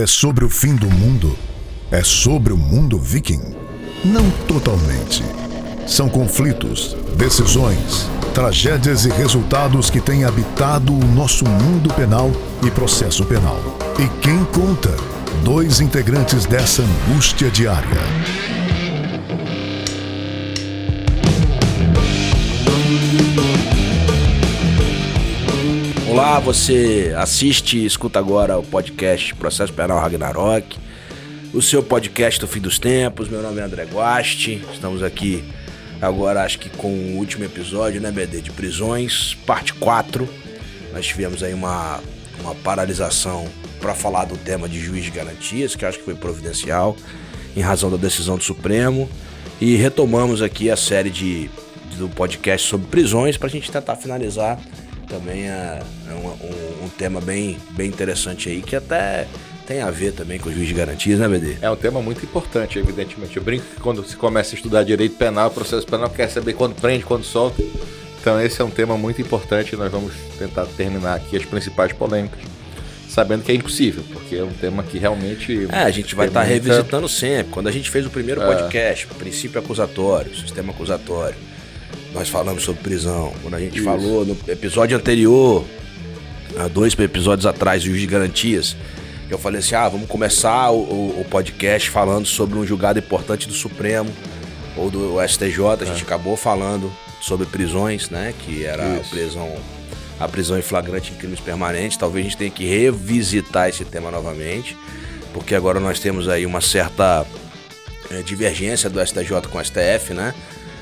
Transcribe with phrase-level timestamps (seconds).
[0.00, 1.36] é sobre o fim do mundo?
[1.90, 3.54] É sobre o mundo viking?
[4.02, 5.22] Não totalmente.
[5.86, 12.30] São conflitos, decisões, tragédias e resultados que têm habitado o nosso mundo penal
[12.64, 13.60] e processo penal.
[13.98, 14.94] E quem conta?
[15.44, 18.49] Dois integrantes dessa angústia diária.
[26.20, 30.76] Olá, você assiste e escuta agora o podcast Processo Penal Ragnarok,
[31.54, 33.26] o seu podcast do fim dos tempos.
[33.26, 35.42] Meu nome é André Guasti, estamos aqui
[35.98, 40.28] agora, acho que com o último episódio, né, BD, de prisões, parte 4.
[40.92, 42.00] Nós tivemos aí uma,
[42.40, 43.48] uma paralisação
[43.80, 46.98] para falar do tema de juiz de garantias, que acho que foi providencial,
[47.56, 49.08] em razão da decisão do Supremo.
[49.58, 51.50] E retomamos aqui a série de,
[51.96, 54.60] do podcast sobre prisões para a gente tentar finalizar
[55.10, 59.26] também é, é um, um, um, tema bem, bem interessante aí, que até
[59.66, 61.58] tem a ver também com o juiz de garantias, né, BD?
[61.60, 63.36] É um tema muito importante, evidentemente.
[63.36, 66.74] Eu brinco que quando se começa a estudar direito penal, processo penal, quer saber quando
[66.80, 67.62] prende, quando solta.
[68.20, 71.92] Então esse é um tema muito importante e nós vamos tentar terminar aqui as principais
[71.92, 72.40] polêmicas.
[73.08, 75.66] Sabendo que é impossível, porque é um tema que realmente.
[75.72, 76.54] É, a gente vai estar muita...
[76.54, 77.50] revisitando sempre.
[77.50, 78.46] Quando a gente fez o primeiro é.
[78.46, 79.14] podcast, é.
[79.18, 81.34] princípio acusatório, sistema acusatório,
[82.12, 83.32] nós falamos sobre prisão.
[83.42, 83.84] Quando a gente Isso.
[83.84, 85.64] falou no episódio anterior,
[86.56, 88.76] há dois episódios atrás, juiz de garantias,
[89.30, 93.46] eu falei assim: ah, vamos começar o, o, o, podcast falando sobre um julgado importante
[93.46, 94.10] do Supremo
[94.76, 95.82] ou do STJ.
[95.82, 96.02] A gente é.
[96.02, 98.34] acabou falando sobre prisões, né?
[98.40, 99.06] Que era Isso.
[99.06, 99.56] a prisão,
[100.18, 101.96] a prisão em flagrante em crimes permanentes.
[101.96, 104.76] Talvez a gente tenha que revisitar esse tema novamente,
[105.32, 107.24] porque agora nós temos aí uma certa
[108.10, 110.34] é, divergência do STJ com o STF, né?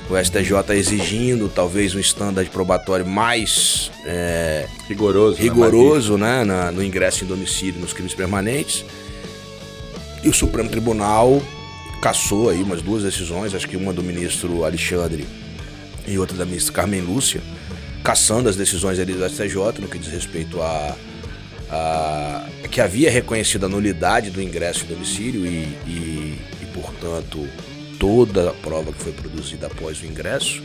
[0.09, 6.83] O STJ exigindo talvez um standard probatório mais é, rigoroso, né, rigoroso né, na, no
[6.83, 8.83] ingresso em domicílio nos crimes permanentes.
[10.23, 11.41] E o Supremo Tribunal
[12.01, 15.27] cassou aí umas duas decisões, acho que uma do ministro Alexandre
[16.07, 17.41] e outra da ministra Carmen Lúcia,
[18.03, 20.95] cassando as decisões ali do STJ no que diz respeito a,
[21.69, 27.47] a que havia reconhecido a nulidade do ingresso em domicílio e, e, e portanto
[27.99, 30.63] toda a prova que foi produzida após o ingresso,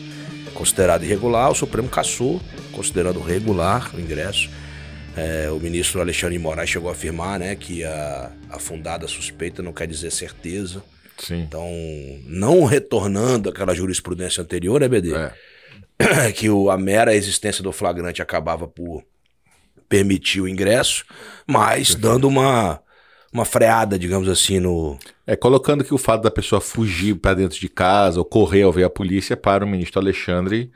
[0.55, 2.41] considerado irregular, o Supremo cassou,
[2.73, 4.49] considerando regular o ingresso.
[5.17, 9.63] É, o ministro Alexandre de Moraes chegou a afirmar né, que a, a fundada suspeita
[9.63, 10.83] não quer dizer certeza.
[11.19, 11.41] Sim.
[11.41, 11.69] Então,
[12.25, 15.15] não retornando aquela jurisprudência anterior, né, BD?
[15.15, 15.33] É.
[16.35, 19.05] Que o, a mera existência do flagrante acabava por
[19.89, 21.05] permitir o ingresso,
[21.47, 22.81] mas dando uma
[23.35, 24.97] uma freada, digamos assim, no.
[25.27, 28.73] É, colocando que o fato da pessoa fugir para dentro de casa ou correr ao
[28.73, 30.71] ver a polícia para o ministro Alexandre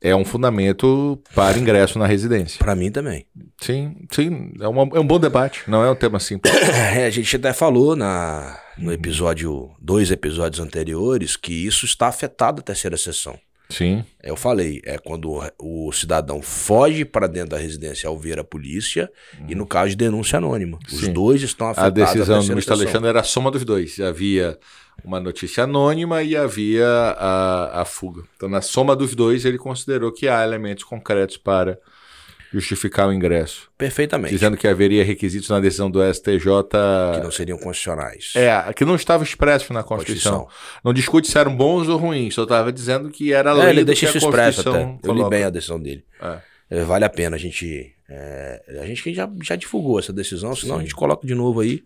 [0.00, 2.58] é um fundamento para ingresso na residência.
[2.58, 3.26] Para mim também.
[3.60, 6.52] Sim, sim, é, uma, é, um bom debate, não é um tema simples.
[6.94, 12.60] É, a gente até falou na, no episódio, dois episódios anteriores, que isso está afetado
[12.60, 13.38] a terceira sessão.
[13.68, 14.04] Sim.
[14.22, 19.10] Eu falei, é quando o cidadão foge para dentro da residência ao ver a polícia
[19.38, 19.46] uhum.
[19.48, 20.78] e no caso de denúncia anônima.
[20.86, 21.12] Os Sim.
[21.12, 22.02] dois estão afetados.
[22.02, 23.98] A decisão do ministro Alexandre era a soma dos dois.
[24.00, 24.58] Havia
[25.02, 28.22] uma notícia anônima e havia a, a fuga.
[28.36, 31.78] Então, na soma dos dois, ele considerou que há elementos concretos para
[32.54, 33.68] justificar o ingresso.
[33.76, 34.32] Perfeitamente.
[34.32, 36.46] Dizendo que haveria requisitos na decisão do STJ.
[37.14, 38.32] Que não seriam constitucionais.
[38.36, 40.44] É, que não estava expresso na Constituição.
[40.44, 40.80] Constituição.
[40.84, 43.66] Não discute se eram bons ou ruins, só estava dizendo que era a lei.
[43.66, 44.98] É, ele deixa isso expresso até.
[45.02, 46.04] Eu li bem a decisão dele.
[46.22, 46.38] É.
[46.70, 46.84] é.
[46.84, 47.92] Vale a pena a gente.
[48.08, 50.80] É, a gente já, já divulgou essa decisão, senão Sim.
[50.80, 51.82] a gente coloca de novo aí.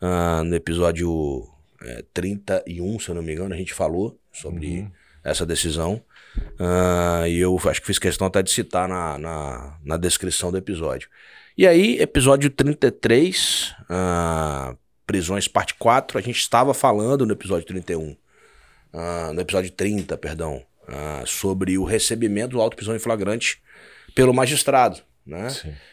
[0.00, 1.44] Uh, no episódio
[1.82, 4.90] é, 31, se eu não me engano, a gente falou sobre uhum.
[5.24, 6.00] essa decisão.
[6.58, 10.58] Uh, e eu acho que fiz questão até de citar na, na, na descrição do
[10.58, 11.08] episódio.
[11.56, 17.66] E aí, episódio 33, uh, ah, Prisões Parte 4, a gente estava falando no episódio
[17.66, 18.16] 31, uh,
[18.92, 23.60] ah, no episódio 30, perdão, uh, sobre o recebimento do auto prisão em flagrante
[24.14, 25.00] pelo magistrado.
[25.26, 25.48] Né?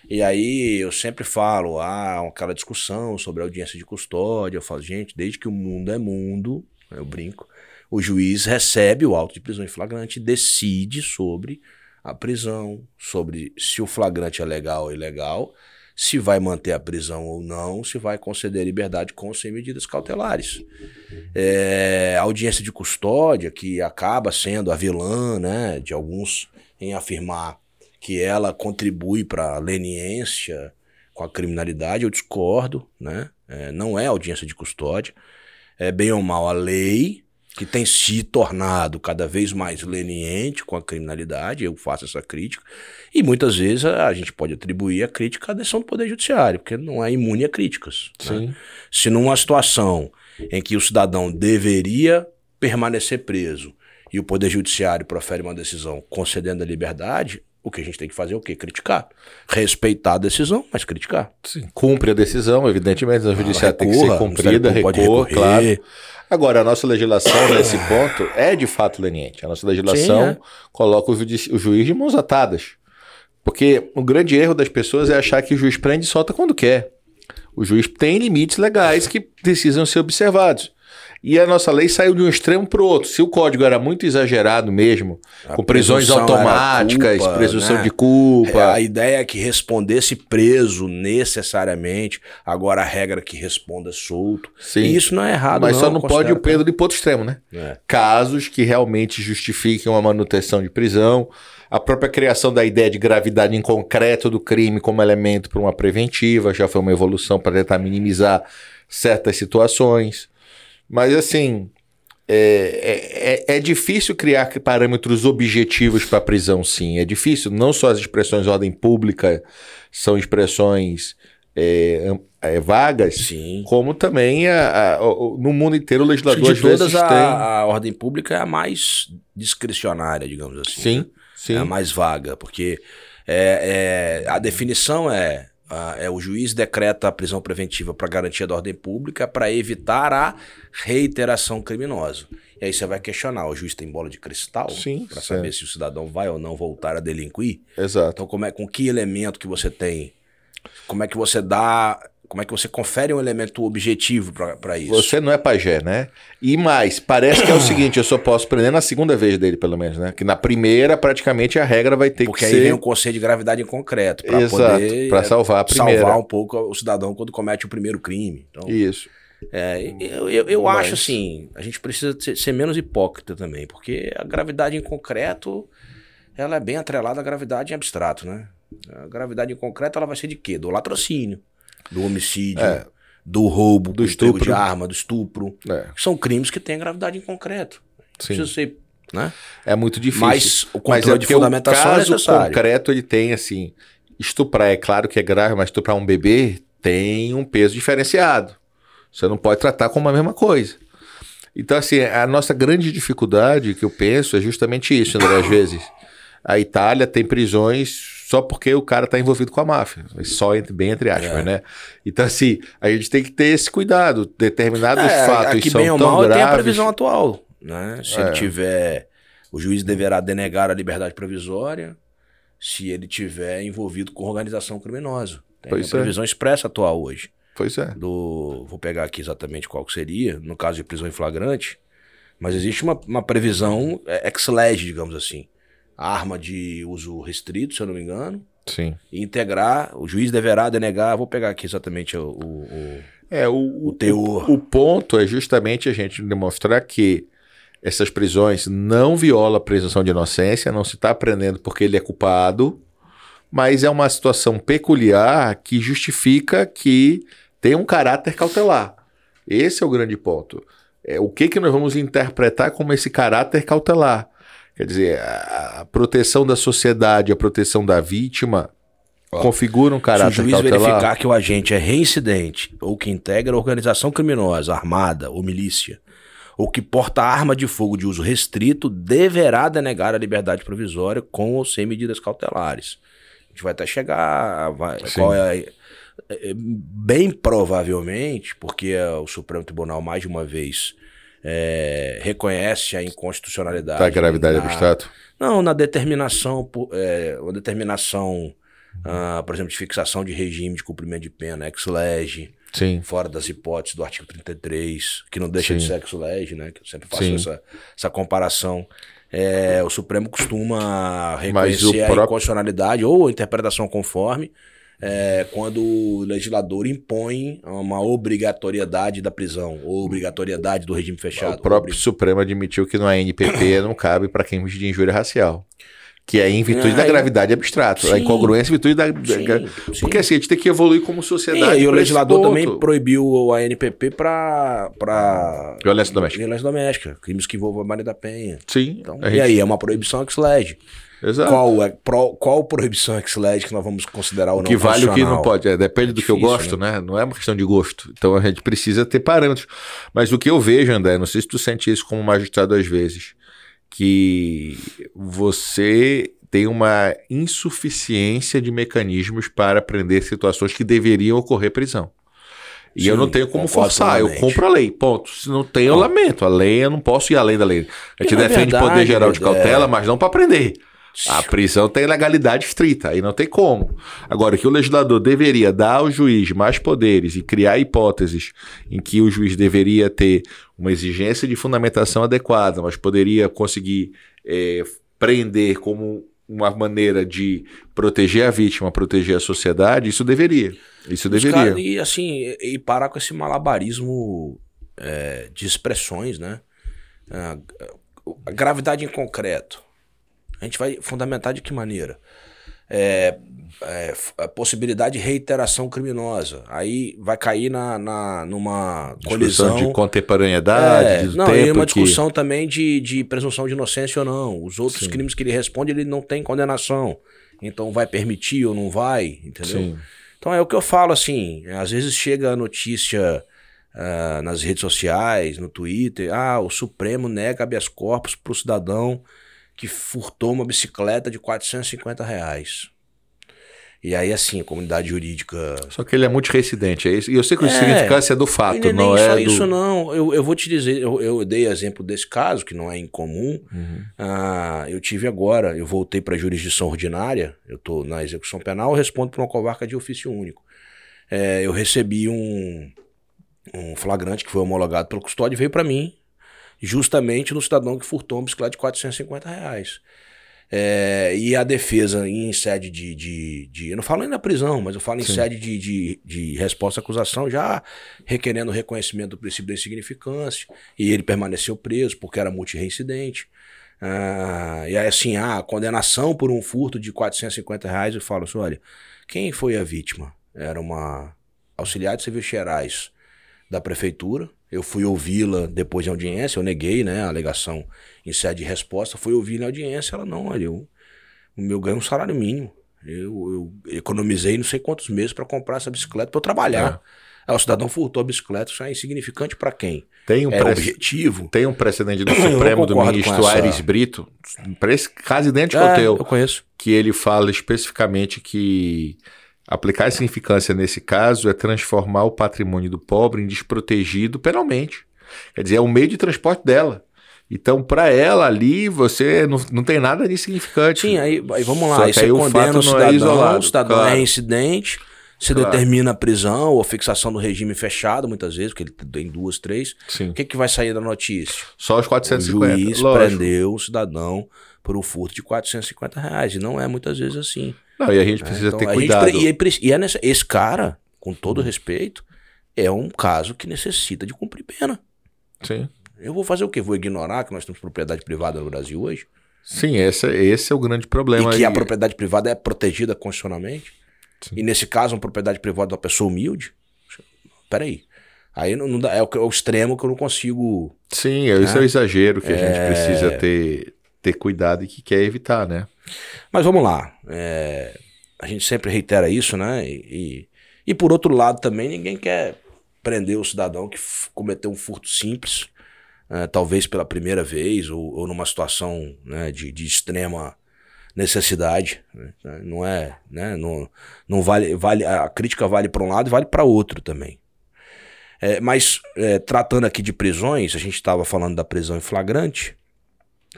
[0.07, 5.17] E aí eu sempre falo, ah, aquela discussão sobre audiência de custódia, eu falo, gente,
[5.17, 7.47] desde que o mundo é mundo, eu brinco,
[7.96, 11.62] o juiz recebe o auto de prisão em flagrante decide sobre
[12.03, 15.53] a prisão, sobre se o flagrante é legal ou ilegal,
[15.96, 19.86] se vai manter a prisão ou não, se vai conceder liberdade com ou sem medidas
[19.86, 20.62] cautelares.
[21.34, 26.50] É, a audiência de custódia, que acaba sendo a vilã né, de alguns
[26.82, 27.58] em afirmar
[28.02, 30.74] que ela contribui para a leniência
[31.14, 33.30] com a criminalidade, eu discordo, né?
[33.47, 35.14] É, não é audiência de custódia.
[35.80, 37.24] É bem ou mal a lei
[37.55, 42.63] que tem se tornado cada vez mais leniente com a criminalidade, eu faço essa crítica,
[43.13, 46.75] e muitas vezes a gente pode atribuir a crítica à decisão do Poder Judiciário, porque
[46.75, 48.11] não é imune a críticas.
[48.29, 48.53] Né?
[48.91, 50.11] Se numa situação
[50.52, 52.28] em que o cidadão deveria
[52.59, 53.73] permanecer preso
[54.11, 58.08] e o Poder Judiciário profere uma decisão concedendo a liberdade, o que a gente tem
[58.08, 58.56] que fazer é o quê?
[58.56, 59.09] Criticar.
[59.50, 61.32] Respeitar a decisão, mas criticar.
[61.44, 61.67] Sim.
[61.73, 65.79] Cumpre a decisão, evidentemente, a judiciária tem que ser cumprida, recua, claro.
[66.29, 69.44] Agora, a nossa legislação nesse ponto é de fato leniente.
[69.44, 70.38] A nossa legislação Sim, é.
[70.72, 72.73] coloca o, o juiz de mãos atadas.
[73.44, 76.53] Porque o grande erro das pessoas é achar que o juiz prende e solta quando
[76.53, 76.91] quer.
[77.56, 80.72] O juiz tem limites legais que precisam ser observados.
[81.27, 83.09] E a nossa lei saiu de um extremo para o outro.
[83.09, 85.19] Se o código era muito exagerado mesmo,
[85.49, 87.81] a com prisões automáticas, culpa, presunção né?
[87.81, 88.59] de culpa.
[88.59, 92.22] É, a ideia é que respondesse preso necessariamente.
[92.45, 94.51] Agora a regra é que responda solto.
[94.59, 94.81] Sim.
[94.81, 95.63] E isso não é errado.
[95.63, 97.37] Mas não, só não pode o Pedro de ir para outro extremo, né?
[97.51, 97.75] É.
[97.87, 101.27] Casos que realmente justifiquem uma manutenção de prisão.
[101.72, 105.73] A própria criação da ideia de gravidade em concreto do crime como elemento para uma
[105.73, 108.43] preventiva já foi uma evolução para tentar minimizar
[108.87, 110.29] certas situações.
[110.90, 111.70] Mas assim,
[112.28, 116.97] é, é, é, difícil criar parâmetros objetivos para a prisão, sim.
[116.99, 117.52] É difícil.
[117.52, 119.43] Não só as expressões de ordem pública
[119.91, 121.16] são expressões
[121.55, 122.11] é,
[122.41, 123.64] é, vagas, sim.
[123.67, 127.17] como também a, a, no mundo inteiro o legislador de todas a, tem...
[127.17, 130.82] a ordem pública é a mais discricionária, digamos assim.
[130.82, 131.05] Sim, né?
[131.35, 131.53] sim.
[131.53, 132.79] É a mais vaga, porque
[133.28, 138.46] é, é, a definição é ah, é, o juiz decreta a prisão preventiva para garantia
[138.46, 140.35] da ordem pública para evitar a
[140.72, 142.28] reiteração criminosa.
[142.62, 144.67] E aí você vai questionar, o juiz tem bola de cristal
[145.09, 147.62] para saber se o cidadão vai ou não voltar a delinquir?
[147.78, 148.12] Exato.
[148.12, 150.14] Então como é, com que elemento que você tem?
[150.88, 154.93] Como é que você dá como é que você confere um elemento objetivo para isso?
[154.93, 156.09] Você não é pajé, né?
[156.41, 159.57] E mais, parece que é o seguinte: eu só posso prender na segunda vez dele,
[159.57, 160.11] pelo menos, né?
[160.11, 162.51] Que na primeira, praticamente, a regra vai ter Porque que ser.
[162.51, 164.23] Porque aí vem o conceito de gravidade em concreto.
[164.23, 165.09] Para poder.
[165.09, 166.01] Para salvar a primeira.
[166.01, 168.47] Salvar um pouco o cidadão quando comete o primeiro crime.
[168.49, 169.09] Então, isso.
[169.51, 170.85] É, eu eu, eu Mas...
[170.85, 175.67] acho assim: a gente precisa ser, menos hipócrita também, porque a gravidade em concreto
[176.37, 178.47] ela é bem atrelada à gravidade em abstrato, né?
[178.89, 180.57] A gravidade em concreto ela vai ser de quê?
[180.57, 181.39] Do latrocínio
[181.91, 182.85] do homicídio, é.
[183.26, 185.58] do roubo, do estupro de arma, do estupro.
[185.70, 185.87] É.
[185.97, 187.82] São crimes que têm gravidade em concreto.
[188.20, 188.35] Sim.
[188.35, 188.78] Precisa ser,
[189.14, 189.32] né?
[189.66, 190.28] É muito difícil.
[190.28, 192.46] Mas o controle mas é de fundamentação o caso é necessário.
[192.47, 193.73] concreto ele tem assim,
[194.20, 198.55] estuprar é claro que é grave, mas estuprar um bebê tem um peso diferenciado.
[199.11, 200.76] Você não pode tratar como a mesma coisa.
[201.55, 205.82] Então, assim, a nossa grande dificuldade que eu penso é justamente isso, André, às vezes.
[206.43, 210.03] A Itália tem prisões só porque o cara está envolvido com a máfia.
[210.23, 211.43] Só entre, bem entre aspas, é.
[211.43, 211.61] né?
[212.03, 214.25] Então, assim, a gente tem que ter esse cuidado.
[214.35, 216.35] Determinados é, fatos aqui, são bem ou mal, graves...
[216.35, 218.01] tem a previsão atual, né?
[218.03, 218.23] Se é.
[218.23, 219.09] ele tiver...
[219.51, 221.95] O juiz deverá denegar a liberdade provisória
[222.59, 225.43] se ele tiver envolvido com organização criminosa.
[225.61, 226.01] Tem pois a é.
[226.01, 227.29] previsão expressa atual hoje.
[227.55, 227.93] Pois é.
[227.95, 231.77] Do, vou pegar aqui exatamente qual que seria, no caso de prisão em flagrante,
[232.39, 235.47] mas existe uma, uma previsão é, ex-lege, digamos assim
[235.97, 238.46] arma de uso restrito, se eu não me engano.
[238.66, 238.96] Sim.
[239.12, 243.94] E integrar, o juiz deverá denegar, vou pegar aqui exatamente o, o, é, o, o
[243.94, 244.50] teor.
[244.50, 247.28] O, o ponto é justamente a gente demonstrar que
[247.82, 252.00] essas prisões não viola a presunção de inocência, não se está prendendo porque ele é
[252.00, 252.82] culpado,
[253.52, 257.24] mas é uma situação peculiar que justifica que
[257.62, 258.96] tem um caráter cautelar.
[259.48, 260.66] Esse é o grande ponto.
[261.04, 264.28] É, o que, que nós vamos interpretar como esse caráter cautelar?
[264.75, 268.70] Quer dizer, a proteção da sociedade, a proteção da vítima
[269.32, 270.79] Ó, configura um caráter Se o juiz cautelar.
[270.79, 276.01] verificar que o agente é reincidente ou que integra organização criminosa, armada ou milícia,
[276.58, 281.55] ou que porta arma de fogo de uso restrito, deverá denegar a liberdade provisória com
[281.55, 282.98] ou sem medidas cautelares.
[283.50, 284.72] A gente vai até chegar.
[284.72, 285.60] Vai, qual é,
[286.29, 290.96] é, é, bem provavelmente, porque o Supremo Tribunal, mais de uma vez,
[291.48, 294.00] é, reconhece a inconstitucionalidade.
[294.00, 295.12] Da gravidade na, abstrato?
[295.40, 298.52] Não, na determinação, é, uma determinação,
[298.98, 302.52] uh, por exemplo, de fixação de regime de cumprimento de pena, ex-lege,
[303.04, 305.80] fora das hipóteses do artigo 33, que não deixa Sim.
[305.80, 306.72] de ser ex-lege, né?
[306.72, 307.62] Que eu sempre faço essa,
[307.96, 308.88] essa comparação.
[309.32, 312.24] É, o Supremo costuma reconhecer a próprio...
[312.24, 314.52] inconstitucionalidade ou a interpretação conforme
[315.02, 321.60] é, quando o legislador impõe uma obrigatoriedade da prisão, ou obrigatoriedade do regime fechado.
[321.60, 325.66] O próprio Supremo admitiu que no ANPP não cabe para quem de injúria racial.
[326.28, 328.12] Que é em virtude é, da gravidade abstrata.
[328.12, 329.06] A incongruência em virtude da.
[329.06, 330.00] Sim, da sim.
[330.02, 331.80] Porque assim, a gente tem que evoluir como sociedade.
[331.80, 334.92] e o legislador também proibiu a NPP para.
[334.98, 335.78] Pra...
[335.84, 336.40] Violência doméstica.
[336.40, 337.18] Violência doméstica.
[337.22, 338.58] Crimes que envolvam a Maria da Penha.
[338.66, 338.98] Sim.
[339.02, 339.36] Então, gente...
[339.36, 340.80] E aí, é uma proibição ex-lege.
[341.25, 341.50] Exato.
[341.50, 344.65] Qual, é, pro, qual proibição ex-lege que nós vamos considerar ou não?
[344.65, 345.67] Que vale o que não pode.
[345.67, 346.91] É, depende é do difícil, que eu gosto, né?
[346.91, 347.01] né?
[347.01, 348.13] Não é uma questão de gosto.
[348.15, 349.65] Então a gente precisa ter parâmetros.
[350.13, 352.86] Mas o que eu vejo, André, não sei se tu sente isso como magistrado às
[352.86, 353.34] vezes,
[353.89, 354.77] que
[355.15, 362.12] você tem uma insuficiência de mecanismos para prender situações que deveriam ocorrer prisão.
[362.96, 365.29] E Sim, eu não tenho como forçar, eu compro a lei, ponto.
[365.32, 366.46] Se não tem, eu lamento.
[366.46, 367.88] A lei, eu não posso ir além da lei.
[368.20, 369.88] A gente defende verdade, poder geral de cautela, é...
[369.88, 370.75] mas não para prender.
[371.27, 373.95] A prisão tem legalidade estrita, aí não tem como.
[374.29, 378.51] Agora, que o legislador deveria dar ao juiz mais poderes e criar hipóteses
[378.91, 380.43] em que o juiz deveria ter
[380.77, 384.12] uma exigência de fundamentação adequada, mas poderia conseguir
[384.45, 384.84] é,
[385.17, 390.75] prender como uma maneira de proteger a vítima, proteger a sociedade, isso deveria.
[391.10, 391.51] Isso deveria.
[391.51, 394.60] Cara, e assim, e parar com esse malabarismo
[394.98, 396.62] é, de expressões, né?
[397.31, 397.57] A,
[398.45, 399.85] a gravidade em concreto.
[400.65, 402.17] A gente vai fundamentar de que maneira?
[402.89, 403.38] É,
[403.84, 406.63] é, a possibilidade de reiteração criminosa.
[406.67, 409.75] Aí vai cair na, na, numa discussão colisão.
[409.75, 412.34] de contemporaneidade, é, não, tempo e uma discussão que...
[412.34, 414.63] também de, de presunção de inocência ou não.
[414.63, 415.10] Os outros Sim.
[415.10, 417.17] crimes que ele responde, ele não tem condenação.
[417.62, 419.77] Então vai permitir ou não vai, entendeu?
[419.77, 419.98] Sim.
[420.39, 423.43] Então é o que eu falo assim, às vezes chega a notícia
[423.95, 429.22] uh, nas redes sociais, no Twitter, ah, o Supremo nega habeas corpus para o cidadão
[429.75, 432.89] que furtou uma bicicleta de 450 reais.
[434.05, 435.75] E aí, assim, a comunidade jurídica.
[435.89, 437.32] Só que ele é muito residente, é isso?
[437.32, 439.29] E eu sei que o é, significância é do fato, não é.
[439.29, 439.41] Só do...
[439.41, 440.13] isso, não.
[440.13, 443.60] Eu, eu vou te dizer, eu, eu dei exemplo desse caso, que não é incomum.
[443.74, 444.03] Uhum.
[444.15, 448.91] Ah, eu tive agora, eu voltei para a jurisdição ordinária, eu estou na execução penal,
[448.91, 450.63] eu respondo por uma covarca de ofício único.
[451.32, 452.91] É, eu recebi um,
[453.74, 456.13] um flagrante que foi homologado pelo custódio e veio para mim,
[456.86, 460.00] justamente no cidadão que furtou uma bicicleta de 450 reais.
[460.72, 464.82] É, e a defesa em sede de, de, de, Eu não falo nem na prisão,
[464.82, 465.36] mas eu falo em Sim.
[465.36, 467.84] sede de, de, de resposta à acusação, já
[468.25, 470.68] requerendo reconhecimento do princípio da insignificância.
[470.98, 473.48] E ele permaneceu preso porque era multireincidente.
[474.01, 478.58] Ah, e aí, assim, a condenação por um furto de 450 reais, eu falo assim:
[478.58, 478.82] olha,
[479.27, 480.34] quem foi a vítima?
[480.54, 481.36] Era uma
[481.77, 483.12] auxiliar de serviços gerais
[483.70, 487.86] da prefeitura, eu fui ouvi-la depois de audiência, eu neguei, né, a alegação
[488.25, 490.88] em sede de resposta, fui ouvir na audiência, ela não, olha, eu,
[491.55, 492.74] o meu ganho é um salário mínimo.
[493.05, 497.01] Eu, eu economizei não sei quantos meses para comprar essa bicicleta para eu trabalhar.
[497.48, 497.51] É.
[497.51, 500.03] Aí o cidadão furtou a bicicleta, isso é insignificante para quem?
[500.25, 501.48] Tem um é objetivo.
[501.48, 504.27] Tem um precedente do Supremo do ministro Aires Brito,
[505.24, 506.17] caso idêntico é, ao teu.
[506.17, 506.65] Eu conheço.
[506.77, 509.17] Que ele fala especificamente que
[509.67, 515.05] Aplicar significância nesse caso é transformar o patrimônio do pobre em desprotegido penalmente.
[515.55, 517.03] Quer dizer, é o meio de transporte dela.
[517.50, 521.01] Então, para ela ali, você não, não tem nada de insignificante.
[521.01, 521.98] Sim, aí, aí vamos lá.
[521.98, 524.15] Só aí você aí condena o, o cidadão, é isolado, o cidadão claro.
[524.15, 525.00] é incidente,
[525.39, 525.72] se claro.
[525.72, 529.95] determina a prisão ou fixação do regime fechado, muitas vezes, porque ele tem duas, três.
[530.07, 530.29] Sim.
[530.29, 531.63] O que, que vai sair da notícia?
[531.77, 532.74] Só os 450.
[532.74, 533.38] O juiz Lógico.
[533.38, 534.48] prendeu o cidadão
[534.81, 536.55] por um furto de 450 reais.
[536.55, 537.75] E não é muitas vezes assim.
[538.00, 539.25] Não, e a gente é, precisa então, ter cuidado.
[539.28, 539.44] Gente,
[539.82, 542.24] e, é, e é esse cara, com todo respeito,
[542.75, 545.00] é um caso que necessita de cumprir pena.
[545.62, 545.88] Sim.
[546.18, 546.82] Eu vou fazer o quê?
[546.82, 549.28] Vou ignorar que nós temos propriedade privada no Brasil hoje?
[549.64, 551.54] Sim, esse, esse é o grande problema.
[551.54, 553.94] E que a propriedade privada é protegida constitucionalmente?
[554.42, 554.56] Sim.
[554.58, 556.74] E nesse caso, uma propriedade privada de uma pessoa humilde?
[557.70, 558.04] Peraí.
[558.56, 560.96] Aí não, não dá, é, o, é o extremo que eu não consigo.
[561.10, 561.64] Sim, né?
[561.64, 562.88] esse é o exagero que a gente é.
[562.88, 563.95] precisa ter,
[564.25, 565.88] ter cuidado e que quer evitar, né?
[566.51, 567.15] Mas vamos lá.
[567.27, 567.96] É,
[568.41, 569.88] a gente sempre reitera isso, né?
[569.88, 570.50] E, e,
[570.88, 572.55] e, por outro lado também, ninguém quer
[573.03, 574.00] prender o cidadão que
[574.34, 575.70] cometeu um furto simples,
[576.27, 580.55] é, talvez pela primeira vez, ou, ou numa situação né, de, de extrema
[581.15, 582.03] necessidade.
[582.12, 582.34] Né?
[582.63, 583.20] Não é.
[583.29, 583.55] Né?
[583.55, 583.88] Não,
[584.27, 585.05] não vale, vale.
[585.05, 587.39] A crítica vale para um lado e vale para outro também.
[588.41, 592.75] É, mas é, tratando aqui de prisões, a gente estava falando da prisão em flagrante.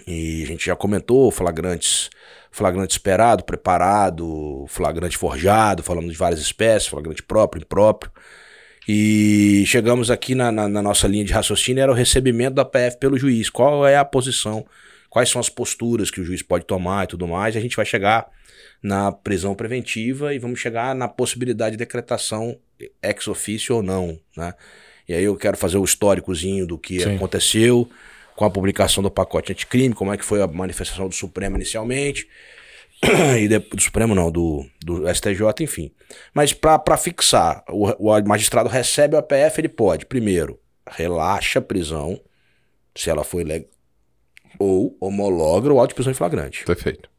[0.06, 2.10] E a gente já comentou flagrantes,
[2.52, 8.12] flagrante esperado, preparado, flagrante forjado, falamos de várias espécies, flagrante próprio, impróprio.
[8.88, 12.98] E chegamos aqui na, na, na, nossa linha de raciocínio, era o recebimento da PF
[13.00, 13.50] pelo juiz.
[13.50, 14.66] Qual é a posição,
[15.10, 17.56] quais são as posturas que o juiz pode tomar e tudo mais.
[17.56, 18.28] E a gente vai chegar
[18.82, 22.58] na prisão preventiva e vamos chegar na possibilidade de decretação
[23.02, 24.54] ex ofício ou não, né?
[25.08, 27.16] E aí eu quero fazer o históricozinho do que Sim.
[27.16, 27.90] aconteceu,
[28.38, 32.30] com a publicação do pacote anticrime, como é que foi a manifestação do Supremo inicialmente,
[33.36, 35.92] e de, do Supremo não, do, do STJ, enfim.
[36.36, 42.22] Mas para fixar, o, o magistrado recebe o APF, ele pode, primeiro, relaxa a prisão,
[42.96, 43.70] se ela foi legal,
[44.60, 46.64] ou homologa o auto de prisão em flagrante.
[46.64, 47.10] Perfeito.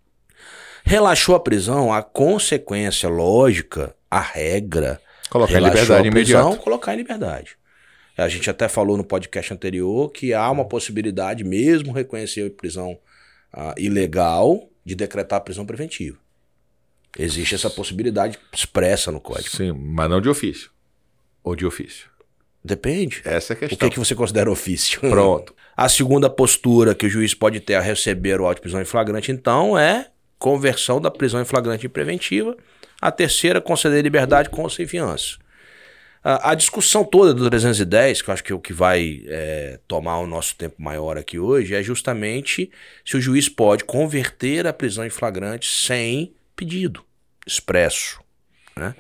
[0.85, 6.57] Relaxou a prisão, a consequência lógica, a regra, colocar em liberdade imediata.
[6.59, 7.59] Colocar em liberdade.
[8.19, 12.99] A gente até falou no podcast anterior que há uma possibilidade, mesmo reconhecer a prisão
[13.55, 16.19] uh, ilegal, de decretar a prisão preventiva.
[17.17, 19.57] Existe essa possibilidade expressa no código.
[19.57, 20.71] Sim, mas não de ofício.
[21.45, 22.09] Ou de ofício.
[22.65, 23.23] Depende.
[23.25, 23.77] Essa é a questão.
[23.77, 25.01] O que, é que você considera ofício?
[25.09, 25.55] Pronto.
[25.77, 28.85] A segunda postura que o juiz pode ter a receber o auto de prisão em
[28.85, 32.57] flagrante, então, é conversão da prisão em flagrante em preventiva.
[33.01, 35.37] A terceira, conceder liberdade com ou sem fiança.
[36.23, 40.19] A, discussão toda do 310, que eu acho que é o que vai é, tomar
[40.19, 42.71] o nosso tempo maior aqui hoje, é justamente
[43.05, 47.05] se o juiz pode converter a prisão em flagrante sem pedido
[47.47, 48.21] expresso.
[48.77, 48.95] Né?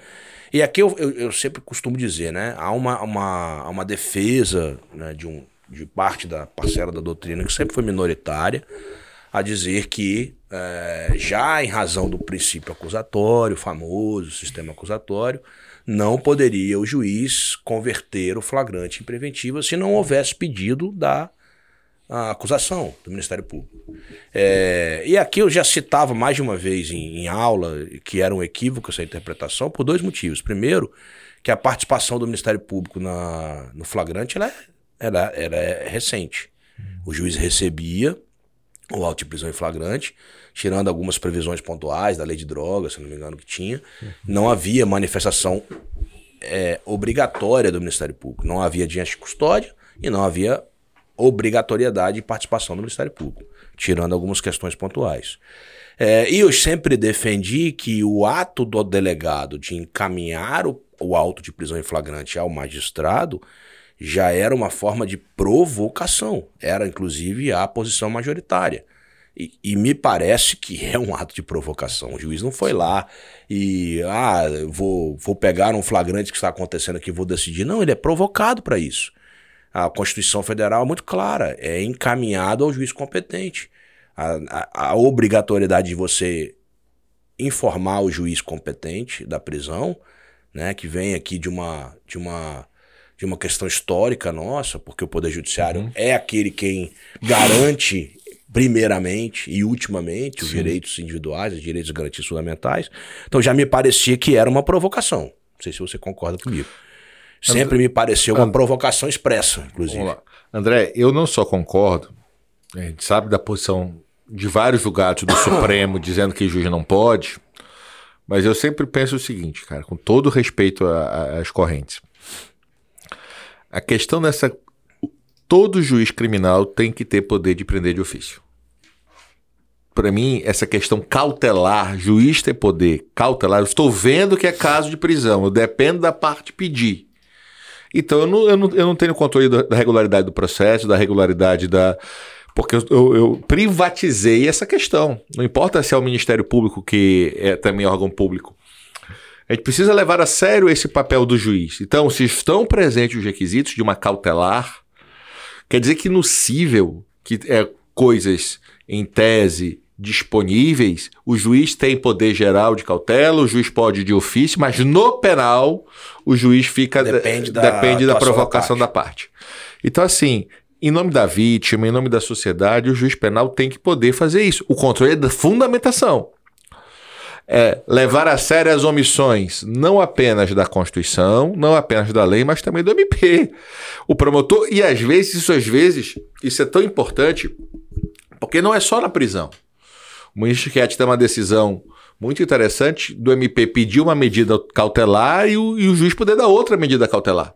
[0.53, 2.55] E aqui eu, eu, eu, sempre costumo dizer, né?
[2.57, 7.53] Há uma, uma, uma defesa né, de, um, de parte da parcela da doutrina que
[7.53, 8.65] sempre foi minoritária
[9.31, 15.41] a dizer que é, já em razão do princípio acusatório, famoso sistema acusatório,
[15.89, 21.31] não poderia o juiz converter o flagrante em preventiva se não houvesse pedido da
[22.07, 23.97] acusação do Ministério Público.
[24.33, 28.35] É, e aqui eu já citava mais de uma vez em, em, aula que era
[28.35, 30.43] um equívoco essa interpretação por dois motivos.
[30.43, 30.93] Primeiro,
[31.43, 34.55] que a participação do Ministério Público na, no flagrante ela, é,
[35.01, 36.51] ela, ela é recente.
[37.07, 38.15] O juiz recebia
[38.93, 40.15] o auto de prisão em flagrante,
[40.55, 43.83] tirando algumas previsões pontuais da lei de drogas, se não me engano que tinha,
[44.27, 45.63] não havia manifestação
[46.41, 48.47] é, obrigatória do Ministério Público.
[48.47, 50.63] Não havia diante de custódia e não havia
[51.17, 53.45] obrigatoriedade de participação do Ministério Público,
[53.77, 55.39] tirando algumas questões pontuais.
[55.99, 61.43] É, e eu sempre defendi que o ato do delegado de encaminhar o, o auto
[61.43, 63.43] de prisão em flagrante ao magistrado
[64.01, 66.47] já era uma forma de provocação.
[66.61, 68.85] Era, inclusive, a posição majoritária.
[69.37, 72.15] E, e, me parece que é um ato de provocação.
[72.15, 73.07] O juiz não foi lá
[73.49, 77.65] e, ah, vou, vou pegar um flagrante que está acontecendo aqui, vou decidir.
[77.65, 79.13] Não, ele é provocado para isso.
[79.73, 83.71] A Constituição Federal é muito clara, é encaminhado ao juiz competente.
[84.17, 86.57] A, a, a obrigatoriedade de você
[87.39, 89.97] informar o juiz competente da prisão,
[90.53, 92.67] né, que vem aqui de uma, de uma
[93.19, 95.91] de uma questão histórica nossa, porque o Poder Judiciário uhum.
[95.95, 98.17] é aquele quem garante,
[98.53, 100.59] primeiramente e ultimamente, os Sim.
[100.59, 102.89] direitos individuais, os direitos garantidos fundamentais.
[103.27, 105.23] Então já me parecia que era uma provocação.
[105.23, 106.69] Não sei se você concorda comigo.
[107.43, 110.17] Sempre me pareceu uma provocação expressa, inclusive.
[110.53, 112.11] André, eu não só concordo,
[112.75, 117.37] a gente sabe da posição de vários lugares do Supremo dizendo que juiz não pode,
[118.27, 122.01] mas eu sempre penso o seguinte, cara, com todo respeito às correntes.
[123.71, 124.55] A questão dessa.
[125.47, 128.43] Todo juiz criminal tem que ter poder de prender de ofício.
[129.95, 134.91] Para mim, essa questão cautelar, juiz ter poder cautelar, eu estou vendo que é caso
[134.91, 137.09] de prisão, eu dependo da parte pedir.
[137.95, 141.67] Então, eu não, eu não, eu não tenho controle da regularidade do processo, da regularidade
[141.67, 141.97] da.
[142.55, 145.21] Porque eu, eu, privatizei essa questão.
[145.37, 148.55] Não importa se é o Ministério Público, que é também órgão público,
[149.49, 151.81] a gente precisa levar a sério esse papel do juiz.
[151.81, 154.81] Então, se estão presentes os requisitos de uma cautelar,
[155.69, 162.35] quer dizer que no cível, que é coisas em tese disponíveis, o juiz tem poder
[162.35, 165.85] geral de cautela, o juiz pode de ofício, mas no penal
[166.25, 169.29] o juiz fica depende da, depende da provocação da parte.
[169.29, 169.49] da parte.
[169.83, 170.47] Então assim,
[170.81, 174.43] em nome da vítima, em nome da sociedade, o juiz penal tem que poder fazer
[174.45, 174.65] isso.
[174.69, 176.29] O controle é da fundamentação
[177.51, 182.61] é levar a sério as omissões, não apenas da Constituição, não apenas da lei, mas
[182.61, 183.51] também do MP.
[184.07, 187.51] O promotor, e às vezes, isso às vezes, isso é tão importante,
[188.39, 189.49] porque não é só na prisão.
[190.37, 191.83] O ministro Chiquete tem uma decisão
[192.21, 196.49] muito interessante do MP pedir uma medida cautelar e o, e o juiz poder dar
[196.49, 197.55] outra medida cautelar.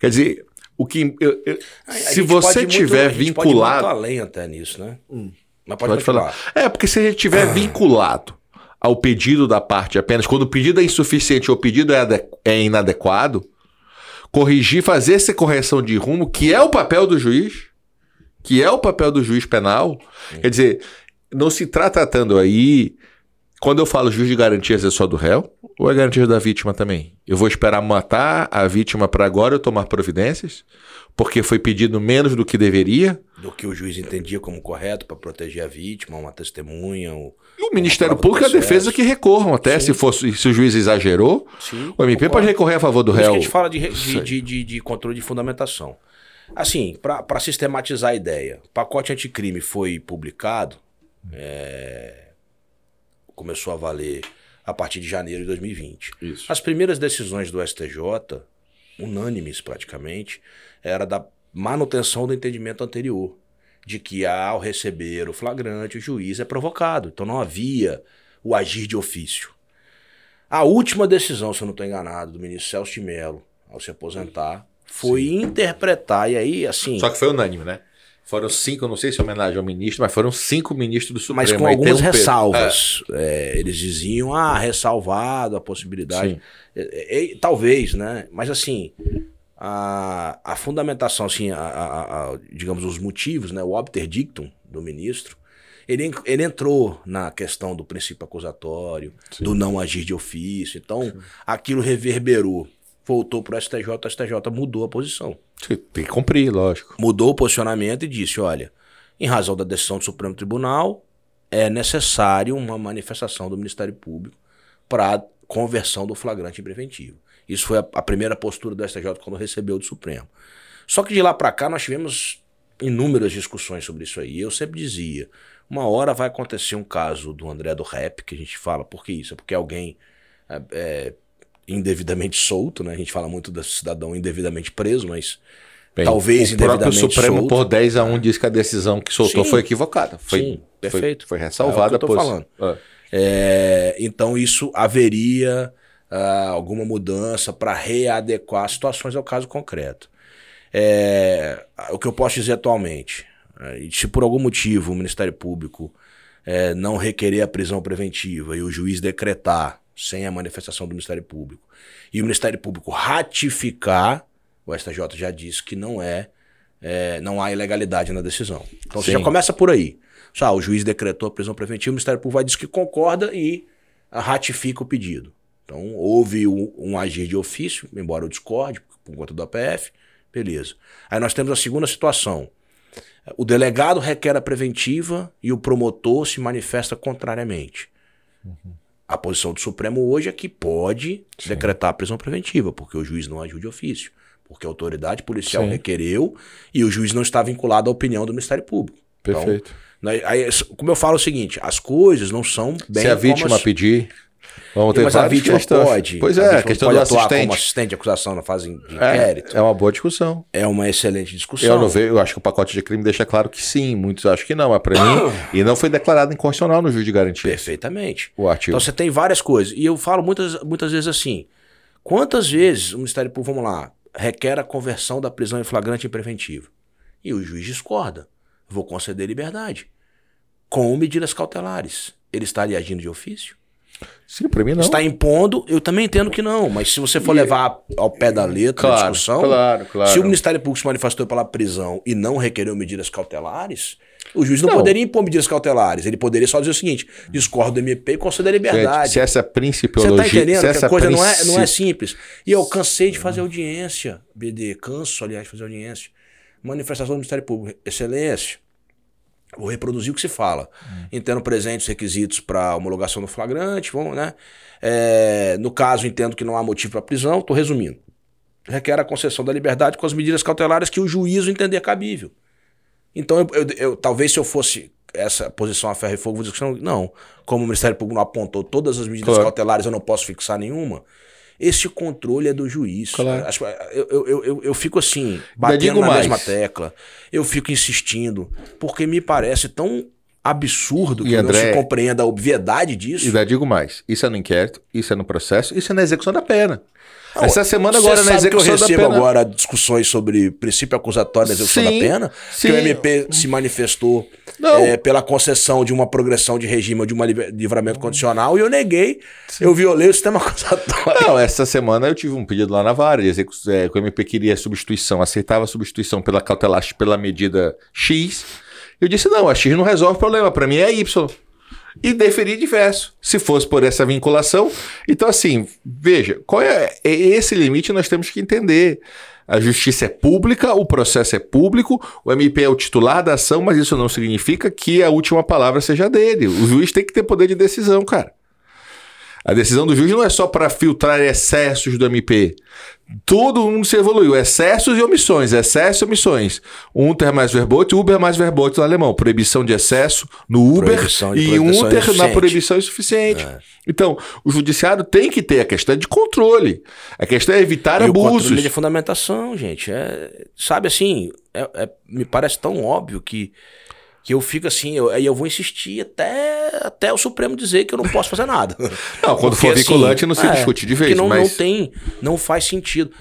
[0.00, 0.46] Quer dizer,
[0.78, 1.14] o que.
[1.20, 3.52] Eu, eu, se você tiver muito, vinculado.
[3.52, 4.98] Pode ir muito além até nisso, né?
[5.10, 5.30] Hum.
[5.66, 6.34] Mas pode, pode falar.
[6.54, 8.34] É, porque se a gente tiver vinculado
[8.86, 12.62] ao pedido da parte apenas, quando o pedido é insuficiente ou o pedido é, é
[12.62, 13.44] inadequado,
[14.30, 17.64] corrigir, fazer essa correção de rumo, que é o papel do juiz,
[18.44, 19.98] que é o papel do juiz penal.
[20.30, 20.40] Sim.
[20.40, 20.80] Quer dizer,
[21.34, 22.94] não se está tratando aí.
[23.60, 26.74] Quando eu falo juiz de garantias é só do réu ou é garantia da vítima
[26.74, 27.16] também?
[27.26, 30.64] Eu vou esperar matar a vítima para agora eu tomar providências,
[31.16, 33.20] porque foi pedido menos do que deveria?
[33.38, 37.14] do que o juiz entendia como correto para proteger a vítima, uma testemunha.
[37.14, 40.52] Ou, e o Ministério Público e a defesa que recorram até, se, fosse, se o
[40.52, 41.46] juiz exagerou.
[41.60, 42.30] Sim, o MP concordo.
[42.30, 43.24] pode recorrer a favor do Por réu.
[43.24, 45.96] Isso que a gente fala de, de, de, de, de controle de fundamentação.
[46.54, 50.76] Assim, para sistematizar a ideia, o pacote anticrime foi publicado,
[51.32, 52.25] é,
[53.36, 54.22] começou a valer
[54.64, 56.10] a partir de janeiro de 2020.
[56.20, 56.50] Isso.
[56.50, 58.42] As primeiras decisões do STJ,
[58.98, 60.42] unânimes praticamente,
[60.82, 63.38] era da manutenção do entendimento anterior,
[63.86, 67.08] de que ao receber o flagrante, o juiz é provocado.
[67.08, 68.02] Então não havia
[68.42, 69.50] o agir de ofício.
[70.50, 73.90] A última decisão, se eu não estou enganado, do ministro Celso de Mello, ao se
[73.90, 75.42] aposentar, foi Sim.
[75.42, 76.98] interpretar, e aí, assim.
[76.98, 77.80] Só que foi unânime, né?
[78.26, 81.48] Foram cinco, não sei se é homenagem ao ministro, mas foram cinco ministros do Supremo.
[81.48, 83.04] Mas com algumas um ressalvas.
[83.12, 83.54] É.
[83.54, 86.42] É, eles diziam, ah, ressalvado a possibilidade.
[86.74, 88.26] É, é talvez, né?
[88.32, 88.92] Mas assim,
[89.56, 93.62] a, a fundamentação, assim, a, a, a, digamos, os motivos, né?
[93.62, 95.36] O obter dictum do ministro,
[95.86, 99.44] ele, ele entrou na questão do princípio acusatório, Sim.
[99.44, 100.78] do não agir de ofício.
[100.84, 101.12] Então, Sim.
[101.46, 102.66] aquilo reverberou
[103.06, 105.38] voltou para o STJ, o STJ mudou a posição.
[105.92, 106.94] Tem que cumprir, lógico.
[106.98, 108.72] Mudou o posicionamento e disse: olha,
[109.18, 111.04] em razão da decisão do Supremo Tribunal,
[111.50, 114.36] é necessário uma manifestação do Ministério Público
[114.88, 117.18] para conversão do flagrante em preventivo.
[117.48, 120.28] Isso foi a, a, primeira postura do STJ quando recebeu do Supremo.
[120.86, 122.42] Só que de lá para cá nós tivemos
[122.80, 124.40] inúmeras discussões sobre isso aí.
[124.40, 125.28] Eu sempre dizia:
[125.68, 129.04] uma hora vai acontecer um caso do André do Rap, que a gente fala, por
[129.04, 129.34] que isso?
[129.34, 129.96] É porque alguém
[130.48, 131.14] é, é,
[131.66, 132.92] indevidamente solto, né?
[132.92, 135.38] A gente fala muito do cidadão indevidamente preso, mas
[135.94, 137.10] Bem, talvez o indevidamente solto.
[137.10, 137.48] O Supremo solto.
[137.48, 139.50] por 10 a 1 disse que a decisão que soltou Sim.
[139.50, 140.18] foi equivocada.
[140.18, 141.26] Foi, Sim, perfeito.
[141.26, 141.94] Foi, foi ressalvada.
[141.94, 142.46] É o que eu tô falando.
[142.60, 142.76] É.
[143.12, 145.72] É, então isso haveria
[146.10, 150.10] uh, alguma mudança para readequar situações ao caso concreto.
[150.72, 153.24] É, o que eu posso dizer atualmente,
[153.56, 155.92] uh, se por algum motivo o Ministério Público
[156.44, 161.22] é, não requerer a prisão preventiva e o juiz decretar sem a manifestação do Ministério
[161.22, 161.66] Público,
[162.12, 164.26] e o Ministério Público ratificar,
[164.66, 166.28] o STJ já disse que não é,
[166.82, 168.64] é não há ilegalidade na decisão.
[168.86, 169.06] Então Sim.
[169.06, 169.98] você já começa por aí.
[170.34, 173.66] Só, o juiz decretou a prisão preventiva, o Ministério Público vai dizer que concorda e
[174.12, 175.32] ratifica o pedido.
[175.64, 179.90] Então houve um, um agir de ofício, embora eu discorde, por conta do APF,
[180.32, 180.74] beleza.
[181.10, 182.50] Aí nós temos a segunda situação.
[183.36, 187.88] O delegado requer a preventiva e o promotor se manifesta contrariamente.
[188.44, 188.74] Uhum.
[189.08, 191.50] A posição do Supremo hoje é que pode Sim.
[191.50, 194.10] decretar a prisão preventiva, porque o juiz não agiu de ofício.
[194.44, 195.70] Porque a autoridade policial Sim.
[195.70, 196.36] requereu
[196.72, 198.98] e o juiz não está vinculado à opinião do Ministério Público.
[199.20, 199.74] Então, Perfeito.
[200.02, 203.02] Então, como eu falo o seguinte, as coisas não são bem.
[203.02, 204.08] Se a vítima pedir.
[204.76, 205.88] Vamos ter mas a vítima questões.
[205.88, 206.18] pode.
[206.18, 207.40] Pois é, a, a questão pode atuar assistente.
[207.40, 209.56] como assistente de acusação na fase de é, inquérito.
[209.56, 210.44] É uma boa discussão.
[210.52, 211.70] É uma excelente discussão.
[211.70, 214.26] Eu não vejo, eu acho que o pacote de crime deixa claro que sim, muitos
[214.26, 217.50] acham que não, mas para mim e não foi declarado inconstitucional no juiz de garantia.
[217.50, 218.30] Perfeitamente.
[218.36, 218.72] O artigo.
[218.72, 219.72] Então você tem várias coisas.
[219.74, 221.46] E eu falo muitas, muitas vezes assim:
[222.04, 226.10] quantas vezes o Ministério Público, vamos lá, requer a conversão da prisão em flagrante em
[226.10, 226.70] preventivo?
[227.24, 228.28] E o juiz discorda.
[228.68, 229.88] Vou conceder liberdade.
[230.68, 232.12] Com medidas cautelares.
[232.30, 233.56] Ele estaria agindo de ofício?
[234.26, 234.80] Sim, pra mim não.
[234.80, 237.40] Está impondo, eu também entendo que não, mas se você for e...
[237.40, 240.10] levar ao pé da letra claro, a discussão, claro, claro.
[240.10, 243.96] se o Ministério Público se manifestou pela prisão e não requereu medidas cautelares,
[244.34, 246.04] o juiz não, não, poderia impor medidas cautelares.
[246.06, 249.04] Ele poderia só dizer o seguinte: discordo do MP e conceder liberdade.
[249.04, 250.16] Gente, se essa principiologia.
[250.16, 252.16] Você tá entendendo que a coisa não, é, não é simples.
[252.46, 256.10] E eu cansei de fazer audiência, BD, canso, aliás, de fazer audiência.
[256.62, 257.78] Manifestação do Ministério Público.
[257.84, 258.58] Excelência.
[259.56, 260.68] Vou reproduzir o que se fala.
[260.82, 261.06] Hum.
[261.12, 264.34] Entendo presentes os requisitos para homologação do flagrante, vamos, né?
[264.80, 267.98] É, no caso, entendo que não há motivo para prisão, estou resumindo.
[268.68, 272.30] Requer a concessão da liberdade com as medidas cautelares que o juízo entender cabível.
[273.14, 276.44] Então, eu, eu, eu, talvez se eu fosse essa posição a ferro e fogo, vou
[276.44, 277.10] dizer que não.
[277.46, 279.44] Como o Ministério Público não apontou todas as medidas claro.
[279.44, 281.02] cautelares, eu não posso fixar nenhuma.
[281.58, 283.12] Esse controle é do juiz.
[283.12, 283.46] Claro.
[283.92, 286.26] Eu, eu, eu, eu, fico assim, batendo na mais.
[286.26, 286.94] mesma tecla.
[287.32, 290.06] Eu fico insistindo, porque me parece tão
[290.44, 293.24] absurdo e que André, não se compreenda a obviedade disso.
[293.24, 296.02] E ainda digo mais: isso é no inquérito, isso é no processo, isso é na
[296.02, 296.82] execução da pena.
[297.42, 299.16] Essa semana agora na execução que eu recebo da pena.
[299.16, 302.68] agora discussões sobre princípio acusatório na execução sim, da pena, sim.
[302.68, 304.28] que o MP se manifestou
[304.62, 308.70] é, pela concessão de uma progressão de regime ou de um livramento condicional e eu
[308.70, 309.64] neguei, sim.
[309.64, 311.26] eu violei o sistema acusatório.
[311.26, 314.56] Não, essa semana eu tive um pedido lá na vara, é, que o MP queria
[314.56, 318.44] substituição, aceitava a substituição pela cautelar pela medida X.
[319.00, 321.30] Eu disse, não, a X não resolve o problema, para mim é Y
[322.02, 324.70] e deferir diverso, se fosse por essa vinculação.
[325.08, 329.00] Então, assim, veja, qual é, é esse limite nós temos que entender.
[329.48, 333.62] A justiça é pública, o processo é público, o MP é o titular da ação,
[333.62, 336.48] mas isso não significa que a última palavra seja dele.
[336.48, 338.32] O juiz tem que ter poder de decisão, cara.
[339.46, 342.56] A decisão do juiz não é só para filtrar excessos do MP.
[343.24, 344.34] Todo mundo se evoluiu.
[344.34, 345.52] Excessos e omissões.
[345.52, 346.60] Excessos e omissões.
[346.92, 349.14] Unter mais verbote, Uber mais verbote no alemão.
[349.14, 350.98] Proibição de excesso no Uber
[351.36, 353.44] e Unter na proibição insuficiente.
[353.44, 353.58] É.
[353.86, 356.82] Então, o judiciário tem que ter a questão de controle.
[357.16, 358.28] A questão é evitar e abusos.
[358.28, 359.92] O controle de fundamentação, gente.
[359.92, 363.52] É, sabe assim, é, é, me parece tão óbvio que
[364.26, 367.98] que eu fico assim, aí eu, vou insistir até, até o Supremo dizer que eu
[367.98, 368.76] não posso fazer nada.
[369.22, 371.16] Não, quando Porque, for vinculante assim, não se é, discute de vez.
[371.16, 371.48] não, mas...
[371.48, 373.12] não tem, não faz sentido.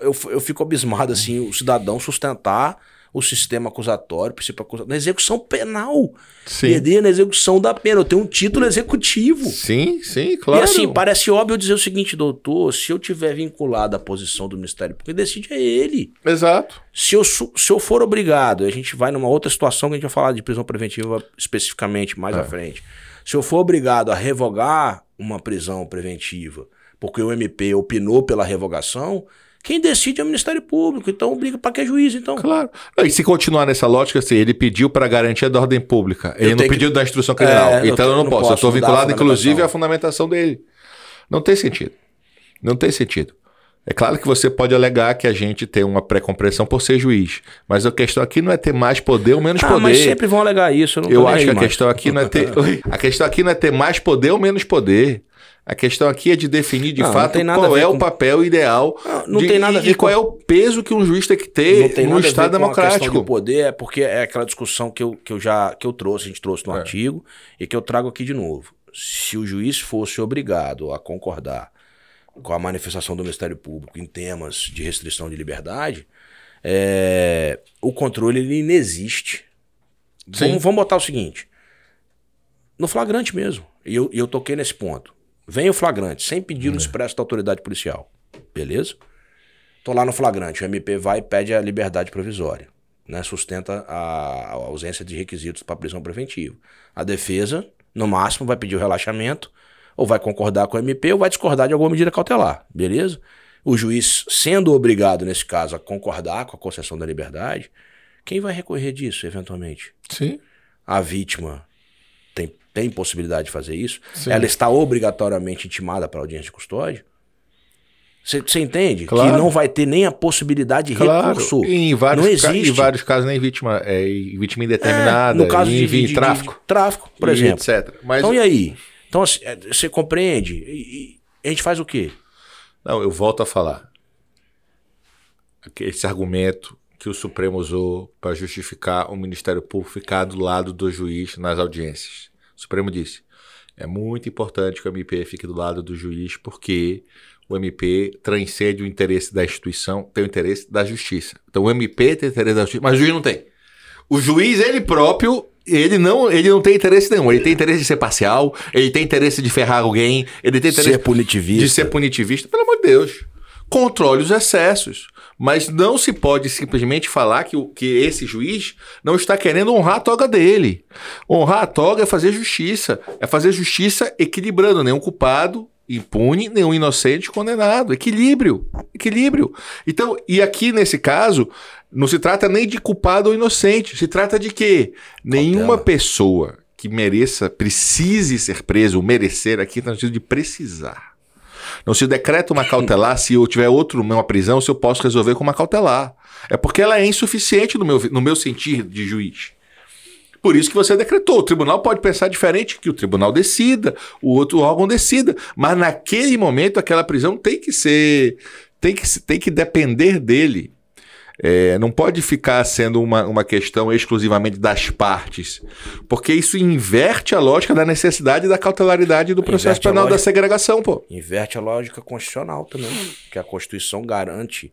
[0.00, 2.78] Eu, eu fico abismado assim, o cidadão sustentar
[3.12, 6.14] o sistema acusatório, princípio acusatório, na execução penal.
[6.46, 6.68] Sim.
[6.68, 8.00] Perder na execução da pena.
[8.00, 9.48] Eu tenho um título executivo.
[9.50, 10.60] Sim, sim, claro.
[10.60, 14.56] E assim, parece óbvio dizer o seguinte, doutor, se eu tiver vinculado à posição do
[14.56, 16.12] Ministério Público, decide é ele.
[16.24, 16.80] Exato.
[16.92, 20.02] Se eu, se eu for obrigado, a gente vai numa outra situação que a gente
[20.02, 22.40] vai falar de prisão preventiva especificamente mais é.
[22.40, 22.82] à frente.
[23.24, 26.66] Se eu for obrigado a revogar uma prisão preventiva,
[26.98, 29.26] porque o MP opinou pela revogação,
[29.62, 32.34] quem decide é o Ministério Público, então briga para que é juiz, então.
[32.36, 32.68] Claro.
[32.98, 36.56] E se continuar nessa lógica, assim, ele pediu para garantia da ordem pública, ele eu
[36.56, 36.94] não pediu que...
[36.94, 38.42] da instrução criminal, é, então eu não, não posso.
[38.42, 38.52] posso.
[38.52, 40.60] Eu estou vinculado, inclusive, à fundamentação dele.
[41.30, 41.92] Não tem sentido.
[42.60, 43.34] Não tem sentido.
[43.84, 47.40] É claro que você pode alegar que a gente tem uma pré-compreensão por ser juiz,
[47.66, 49.80] mas a questão aqui não é ter mais poder ou menos ah, poder.
[49.80, 51.00] Mas sempre vão alegar isso.
[51.00, 52.48] Eu, eu acho que a questão aqui não é ter.
[52.88, 55.22] a questão aqui não é ter mais poder ou menos poder.
[55.64, 57.92] A questão aqui é de definir de não, fato não qual é com...
[57.94, 61.24] o papel ideal não, de, tem ver e qual é o peso que um juiz
[61.24, 63.18] tem que ter no Estado democrático.
[63.18, 66.24] O poder é porque é aquela discussão que eu, que eu já que eu trouxe,
[66.24, 66.78] a gente trouxe no é.
[66.80, 67.24] artigo
[67.60, 68.74] e que eu trago aqui de novo.
[68.92, 71.70] Se o juiz fosse obrigado a concordar
[72.42, 76.08] com a manifestação do Ministério Público em temas de restrição de liberdade,
[76.64, 79.44] é, o controle ele inexiste.
[80.26, 81.48] Vamos, vamos botar o seguinte:
[82.76, 83.64] no flagrante mesmo.
[83.86, 85.14] E eu, eu toquei nesse ponto.
[85.46, 86.78] Vem o flagrante, sem pedido hum.
[86.78, 88.10] expresso da autoridade policial.
[88.54, 88.94] Beleza?
[89.84, 92.68] Tô lá no flagrante, o MP vai e pede a liberdade provisória.
[93.06, 93.22] Né?
[93.22, 96.54] Sustenta a, a ausência de requisitos para prisão preventiva.
[96.94, 99.50] A defesa, no máximo, vai pedir o relaxamento,
[99.96, 102.64] ou vai concordar com o MP, ou vai discordar de alguma medida cautelar.
[102.72, 103.20] Beleza?
[103.64, 107.70] O juiz, sendo obrigado, nesse caso, a concordar com a concessão da liberdade,
[108.24, 109.92] quem vai recorrer disso, eventualmente?
[110.08, 110.40] Sim.
[110.86, 111.66] A vítima
[112.72, 114.30] tem possibilidade de fazer isso, Sim.
[114.30, 117.04] ela está obrigatoriamente intimada para audiência de custódia.
[118.24, 119.04] Você entende?
[119.04, 119.32] Claro.
[119.32, 121.28] Que não vai ter nem a possibilidade de claro.
[121.28, 121.64] recurso.
[121.64, 122.70] E em vários, não existe.
[122.70, 125.42] em vários casos, nem vítima, é, vítima indeterminada.
[125.42, 126.52] É, no caso de, de, de, tráfico.
[126.52, 127.60] De, tráfico, por e exemplo.
[127.60, 127.94] Etc.
[128.04, 128.20] Mas...
[128.20, 128.76] Então, e aí?
[129.08, 130.54] Então, você assim, é, compreende?
[130.54, 132.12] E, e a gente faz o quê?
[132.84, 133.90] Não, eu volto a falar.
[135.80, 140.90] Esse argumento que o Supremo usou para justificar o Ministério Público ficar do lado do
[140.90, 142.31] juiz nas audiências.
[142.62, 143.22] O Supremo disse:
[143.76, 147.02] é muito importante que o MP fique do lado do juiz, porque
[147.48, 151.34] o MP transcende o interesse da instituição, tem o interesse da justiça.
[151.50, 153.46] Então o MP tem o interesse da justiça, mas o juiz não tem.
[154.08, 157.32] O juiz, ele próprio, ele não, ele não tem interesse nenhum.
[157.32, 160.92] Ele tem interesse de ser parcial, ele tem interesse de ferrar alguém, ele tem interesse
[160.92, 161.64] ser punitivista.
[161.64, 162.46] de ser punitivista.
[162.46, 163.24] Pelo amor de Deus.
[163.68, 165.08] Controle os excessos.
[165.38, 169.96] Mas não se pode simplesmente falar que, o, que esse juiz não está querendo honrar
[169.96, 170.84] a toga dele.
[171.28, 173.00] Honrar a toga é fazer justiça.
[173.20, 177.92] É fazer justiça equilibrando nenhum culpado impune, nenhum inocente condenado.
[177.92, 178.66] Equilíbrio.
[178.94, 179.52] Equilíbrio.
[179.86, 181.48] Então, e aqui nesse caso,
[181.90, 183.96] não se trata nem de culpado ou inocente.
[183.96, 184.92] Se trata de que
[185.24, 191.11] nenhuma pessoa que mereça, precise ser preso, merecer aqui, está no sentido de precisar
[191.86, 195.34] não se decreta uma cautelar se eu tiver outro uma prisão, se eu posso resolver
[195.34, 196.14] com uma cautelar.
[196.48, 199.52] É porque ela é insuficiente no meu, no meu sentir de juiz.
[200.42, 201.38] Por isso que você decretou.
[201.38, 205.36] O tribunal pode pensar diferente, que o tribunal decida, o outro órgão decida.
[205.54, 208.36] Mas naquele momento, aquela prisão tem que ser.
[208.80, 210.71] tem que, tem que depender dele.
[211.42, 215.60] É, não pode ficar sendo uma, uma questão exclusivamente das partes,
[216.08, 220.22] porque isso inverte a lógica da necessidade da cautelaridade do processo inverte penal lógica, da
[220.22, 221.04] segregação, pô.
[221.10, 222.88] Inverte a lógica constitucional também,
[223.30, 224.72] que a Constituição garante,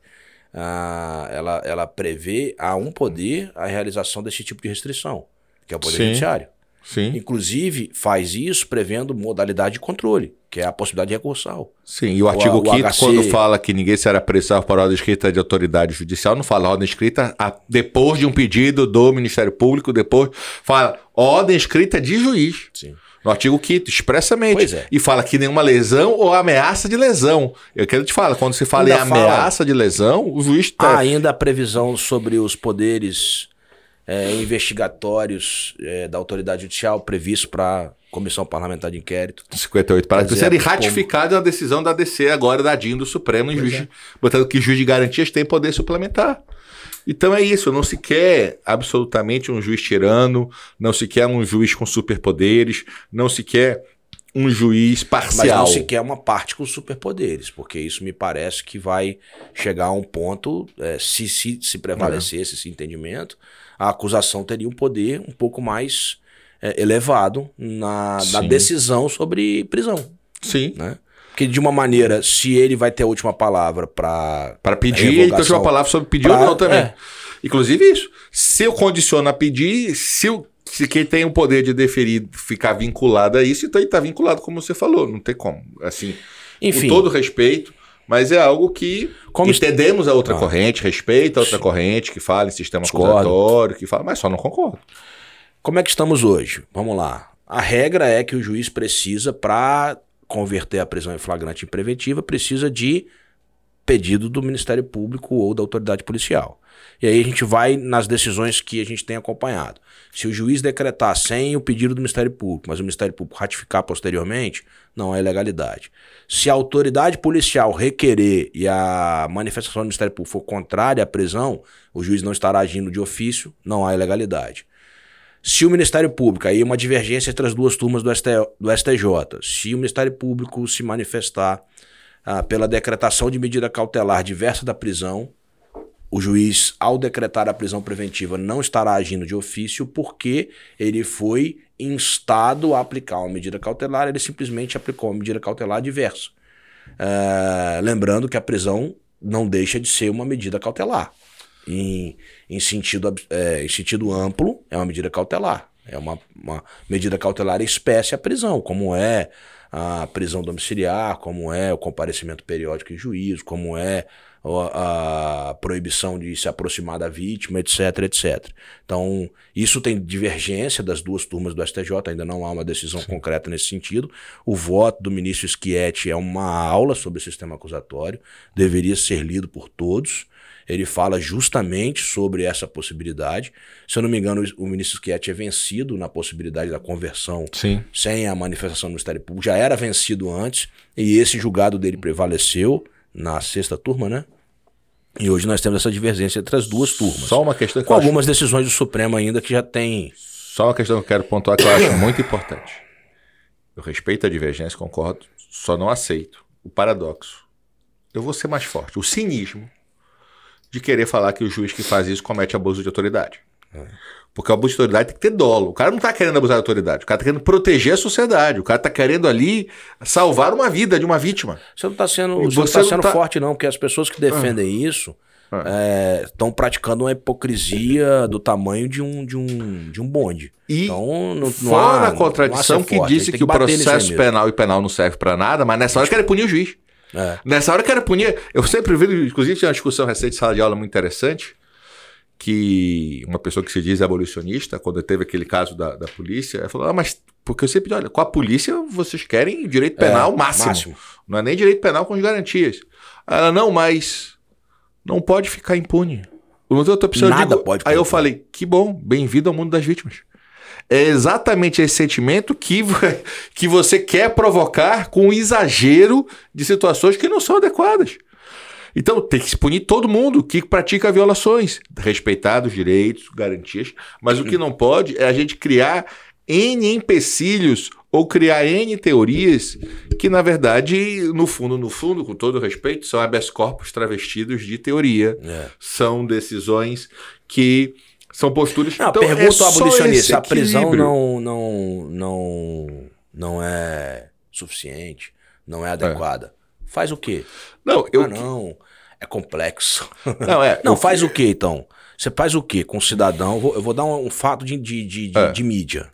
[0.53, 5.25] ah, ela, ela prevê a um poder a realização desse tipo de restrição,
[5.65, 6.05] que é o Poder Sim.
[6.05, 6.47] Judiciário.
[6.91, 7.11] Sim.
[7.15, 11.71] Inclusive, faz isso prevendo modalidade de controle, que é a possibilidade de recursal.
[11.85, 12.99] Sim, e o artigo 5 HC...
[12.99, 16.85] quando fala que ninguém será apressado por ordem escrita de autoridade judicial, não fala ordem
[16.85, 20.31] escrita a, depois de um pedido do Ministério Público, depois
[20.63, 22.69] fala ordem escrita de juiz.
[22.73, 22.95] Sim.
[23.23, 24.55] No artigo 5 expressamente.
[24.55, 24.87] Pois é.
[24.91, 27.53] E fala que nenhuma lesão ou ameaça de lesão.
[27.75, 29.67] Eu quero te falar, quando você fala ainda em ameaça fala...
[29.67, 30.87] de lesão, o juiz tá...
[30.87, 33.47] Há ainda a previsão sobre os poderes
[34.09, 39.43] é, investigatórios é, da autoridade judicial previsto para Comissão Parlamentar de Inquérito.
[39.51, 41.41] 58 para serem ratificada como...
[41.41, 43.87] a decisão da DC agora da DIN do Supremo, juiz, é.
[44.19, 46.41] botando que juiz de garantias tem poder suplementar.
[47.05, 51.75] Então é isso, não se quer absolutamente um juiz tirano, não se quer um juiz
[51.75, 53.83] com superpoderes, não se quer
[54.33, 55.45] um juiz parcial.
[55.45, 59.19] Mas não se quer uma parte com superpoderes, porque isso me parece que vai
[59.53, 62.55] chegar a um ponto, é, se, se, se prevalecesse é.
[62.55, 63.37] esse entendimento,
[63.79, 66.17] a acusação teria um poder um pouco mais
[66.61, 70.11] é, elevado na, na, decisão sobre prisão.
[70.41, 70.73] Sim.
[70.75, 70.97] Né?
[71.29, 74.57] Porque de uma maneira, se ele vai ter a última palavra para.
[74.61, 76.79] Para pedir, ele tem a última palavra sobre pedir pra, ou não também.
[76.79, 76.93] É.
[77.41, 78.09] Inclusive isso.
[78.29, 82.73] Se eu condiciono a pedir, se, eu, se quem tem o poder de deferir ficar
[82.73, 85.07] vinculado a isso, então ele está vinculado, como você falou.
[85.07, 85.63] Não tem como.
[85.81, 86.13] Assim,
[86.61, 86.89] Enfim.
[86.89, 87.73] com todo respeito.
[88.09, 90.39] Mas é algo que como entendemos a outra ah.
[90.39, 93.11] corrente, respeita a outra corrente que fala em sistema Discordo.
[93.11, 94.79] acusatório, que fala, mas só não concordo.
[95.61, 96.63] Como é que estamos hoje?
[96.73, 97.29] Vamos lá.
[97.45, 99.95] A regra é que o juiz precisa, para
[100.27, 103.05] converter a prisão em flagrante em preventiva, precisa de
[103.85, 106.59] pedido do Ministério Público ou da autoridade policial.
[107.01, 109.79] E aí a gente vai nas decisões que a gente tem acompanhado.
[110.11, 113.83] Se o juiz decretar sem o pedido do Ministério Público, mas o Ministério Público ratificar
[113.83, 114.63] posteriormente,
[114.95, 115.91] não é ilegalidade.
[116.27, 121.63] Se a autoridade policial requerer e a manifestação do Ministério Público for contrária à prisão,
[121.93, 124.65] o juiz não estará agindo de ofício, não há ilegalidade.
[125.41, 129.39] Se o Ministério Público, aí uma divergência entre as duas turmas do, ST, do STJ,
[129.41, 131.63] se o Ministério Público se manifestar
[132.25, 135.33] ah, pela decretação de medida cautelar diversa da prisão,
[136.11, 141.59] o juiz, ao decretar a prisão preventiva, não estará agindo de ofício porque ele foi
[141.79, 146.29] instado a aplicar uma medida cautelar, ele simplesmente aplicou uma medida cautelar diversa.
[146.97, 151.11] Ah, lembrando que a prisão não deixa de ser uma medida cautelar.
[151.67, 152.17] Em,
[152.49, 155.69] em, sentido, é, em sentido amplo, é uma medida cautelar.
[155.85, 159.29] É uma, uma medida cautelar espécie a prisão, como é
[159.71, 164.07] a prisão domiciliar, como é o comparecimento periódico em juízo, como é
[164.43, 168.47] a, proibição de se aproximar da vítima, etc, etc.
[168.85, 173.07] Então, isso tem divergência das duas turmas do STJ, ainda não há uma decisão Sim.
[173.07, 174.09] concreta nesse sentido.
[174.45, 178.19] O voto do ministro Schietti é uma aula sobre o sistema acusatório,
[178.55, 180.27] deveria ser lido por todos
[180.69, 183.51] ele fala justamente sobre essa possibilidade.
[183.87, 187.83] Se eu não me engano, o ministro Schietti é vencido na possibilidade da conversão Sim.
[187.91, 189.45] sem a manifestação do Ministério Público.
[189.45, 194.25] Já era vencido antes e esse julgado dele prevaleceu na sexta turma, né?
[195.19, 197.27] E hoje nós temos essa divergência entre as duas turmas.
[197.27, 198.33] Só uma questão que Com algumas acho...
[198.33, 200.13] decisões do Supremo ainda que já tem.
[200.15, 202.73] Só uma questão que eu quero pontuar que eu acho muito importante.
[203.75, 207.45] Eu respeito a divergência, concordo, só não aceito o paradoxo.
[208.13, 208.99] Eu vou ser mais forte.
[208.99, 209.69] O cinismo
[210.69, 213.39] de querer falar que o juiz que faz isso comete abuso de autoridade.
[213.73, 213.87] É.
[214.33, 215.69] Porque o abuso de autoridade tem que ter dolo.
[215.69, 218.59] O cara não está querendo abusar da autoridade, o cara está querendo proteger a sociedade,
[218.59, 219.69] o cara está querendo ali
[220.03, 221.59] salvar uma vida de uma vítima.
[221.75, 223.11] Você não está sendo, você você tá sendo tá...
[223.11, 224.87] forte, não, porque as pessoas que defendem ah.
[224.89, 225.15] isso
[226.25, 226.51] estão ah.
[226.51, 230.51] é, praticando uma hipocrisia do tamanho de um, de um, de um bonde.
[230.67, 234.15] E então, não, não fora há, a contradição que forte, disse que, que o processo
[234.15, 236.75] penal e penal não serve para nada, mas nessa hora querem punir o juiz.
[237.13, 237.39] É.
[237.43, 238.37] Nessa hora que era punir.
[238.53, 241.55] Eu sempre vi, inclusive, tinha uma discussão recente de sala de aula muito interessante.
[242.39, 246.69] Que uma pessoa que se diz abolicionista, quando teve aquele caso da, da polícia, ela
[246.69, 250.33] falou: Ah, mas porque eu sempre olha, com a polícia vocês querem direito é, penal
[250.33, 250.67] é, máximo.
[250.67, 250.95] máximo.
[251.27, 252.79] Não é nem direito penal com as garantias.
[253.27, 254.35] Ela, não, mas
[255.03, 256.21] não pode ficar impune.
[256.69, 257.27] Não tem outra opção.
[257.27, 257.83] Nada digo, pode.
[257.85, 260.21] Aí eu falei: que bom, bem-vindo ao mundo das vítimas.
[260.89, 262.83] É exatamente esse sentimento que,
[263.53, 268.17] que você quer provocar com o exagero de situações que não são adequadas.
[268.95, 274.39] Então tem que se punir todo mundo que pratica violações, respeitar os direitos, garantias, mas
[274.39, 276.05] o que não pode é a gente criar
[276.47, 279.77] N empecilhos ou criar N teorias
[280.17, 284.77] que, na verdade, no fundo, no fundo, com todo respeito, são habeas corpus travestidos de
[284.77, 285.37] teoria.
[285.43, 285.69] É.
[285.79, 287.07] São decisões
[287.47, 287.93] que
[288.33, 288.97] são posturas.
[288.97, 292.87] Não, então, pergunta é ao abolicionista: a prisão não, não, não,
[293.33, 295.33] não é suficiente,
[295.65, 296.53] não é adequada.
[296.55, 296.58] É.
[296.89, 297.45] Faz o quê?
[297.85, 298.23] Não, eu.
[298.23, 298.77] Ah, não.
[299.19, 300.09] É complexo.
[300.39, 300.79] Não, é.
[300.83, 301.85] não, faz o quê, então?
[302.17, 303.55] Você faz o quê com um cidadão?
[303.55, 305.51] Eu vou, eu vou dar um, um, fato de, de, de, é.
[305.51, 306.09] de mídia.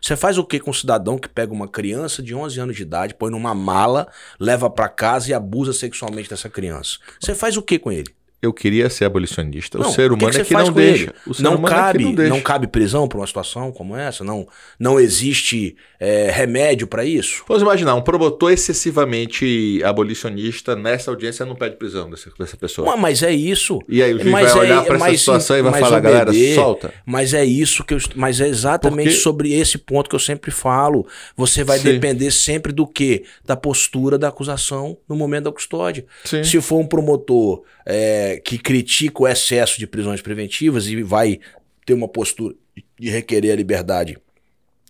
[0.00, 2.82] Você faz o que com um cidadão que pega uma criança de 11 anos de
[2.82, 6.98] idade, põe numa mala, leva para casa e abusa sexualmente dessa criança?
[7.20, 8.14] Você faz o que com ele?
[8.42, 9.78] Eu queria ser abolicionista.
[9.78, 11.14] Não, o ser humano que que é que não deixa.
[11.40, 12.30] não cabe, é não, deixa.
[12.30, 14.24] não cabe prisão para uma situação como essa.
[14.24, 17.44] Não, não existe é, remédio para isso.
[17.46, 22.96] Vamos imaginar um promotor excessivamente abolicionista nessa audiência não pede prisão dessa, dessa pessoa.
[22.96, 23.78] Mas, é isso.
[23.86, 26.32] E aí o juiz mas vai olhar é, para essa situação e vai falar, galera,
[26.54, 26.94] solta.
[27.04, 29.20] Mas é isso que eu, mas é exatamente Porque...
[29.20, 31.06] sobre esse ponto que eu sempre falo.
[31.36, 31.92] Você vai Sim.
[31.92, 36.06] depender sempre do que da postura da acusação no momento da custódia.
[36.24, 36.42] Sim.
[36.42, 41.40] Se for um promotor é, que critica o excesso de prisões preventivas e vai
[41.84, 42.54] ter uma postura
[42.98, 44.18] de requerer a liberdade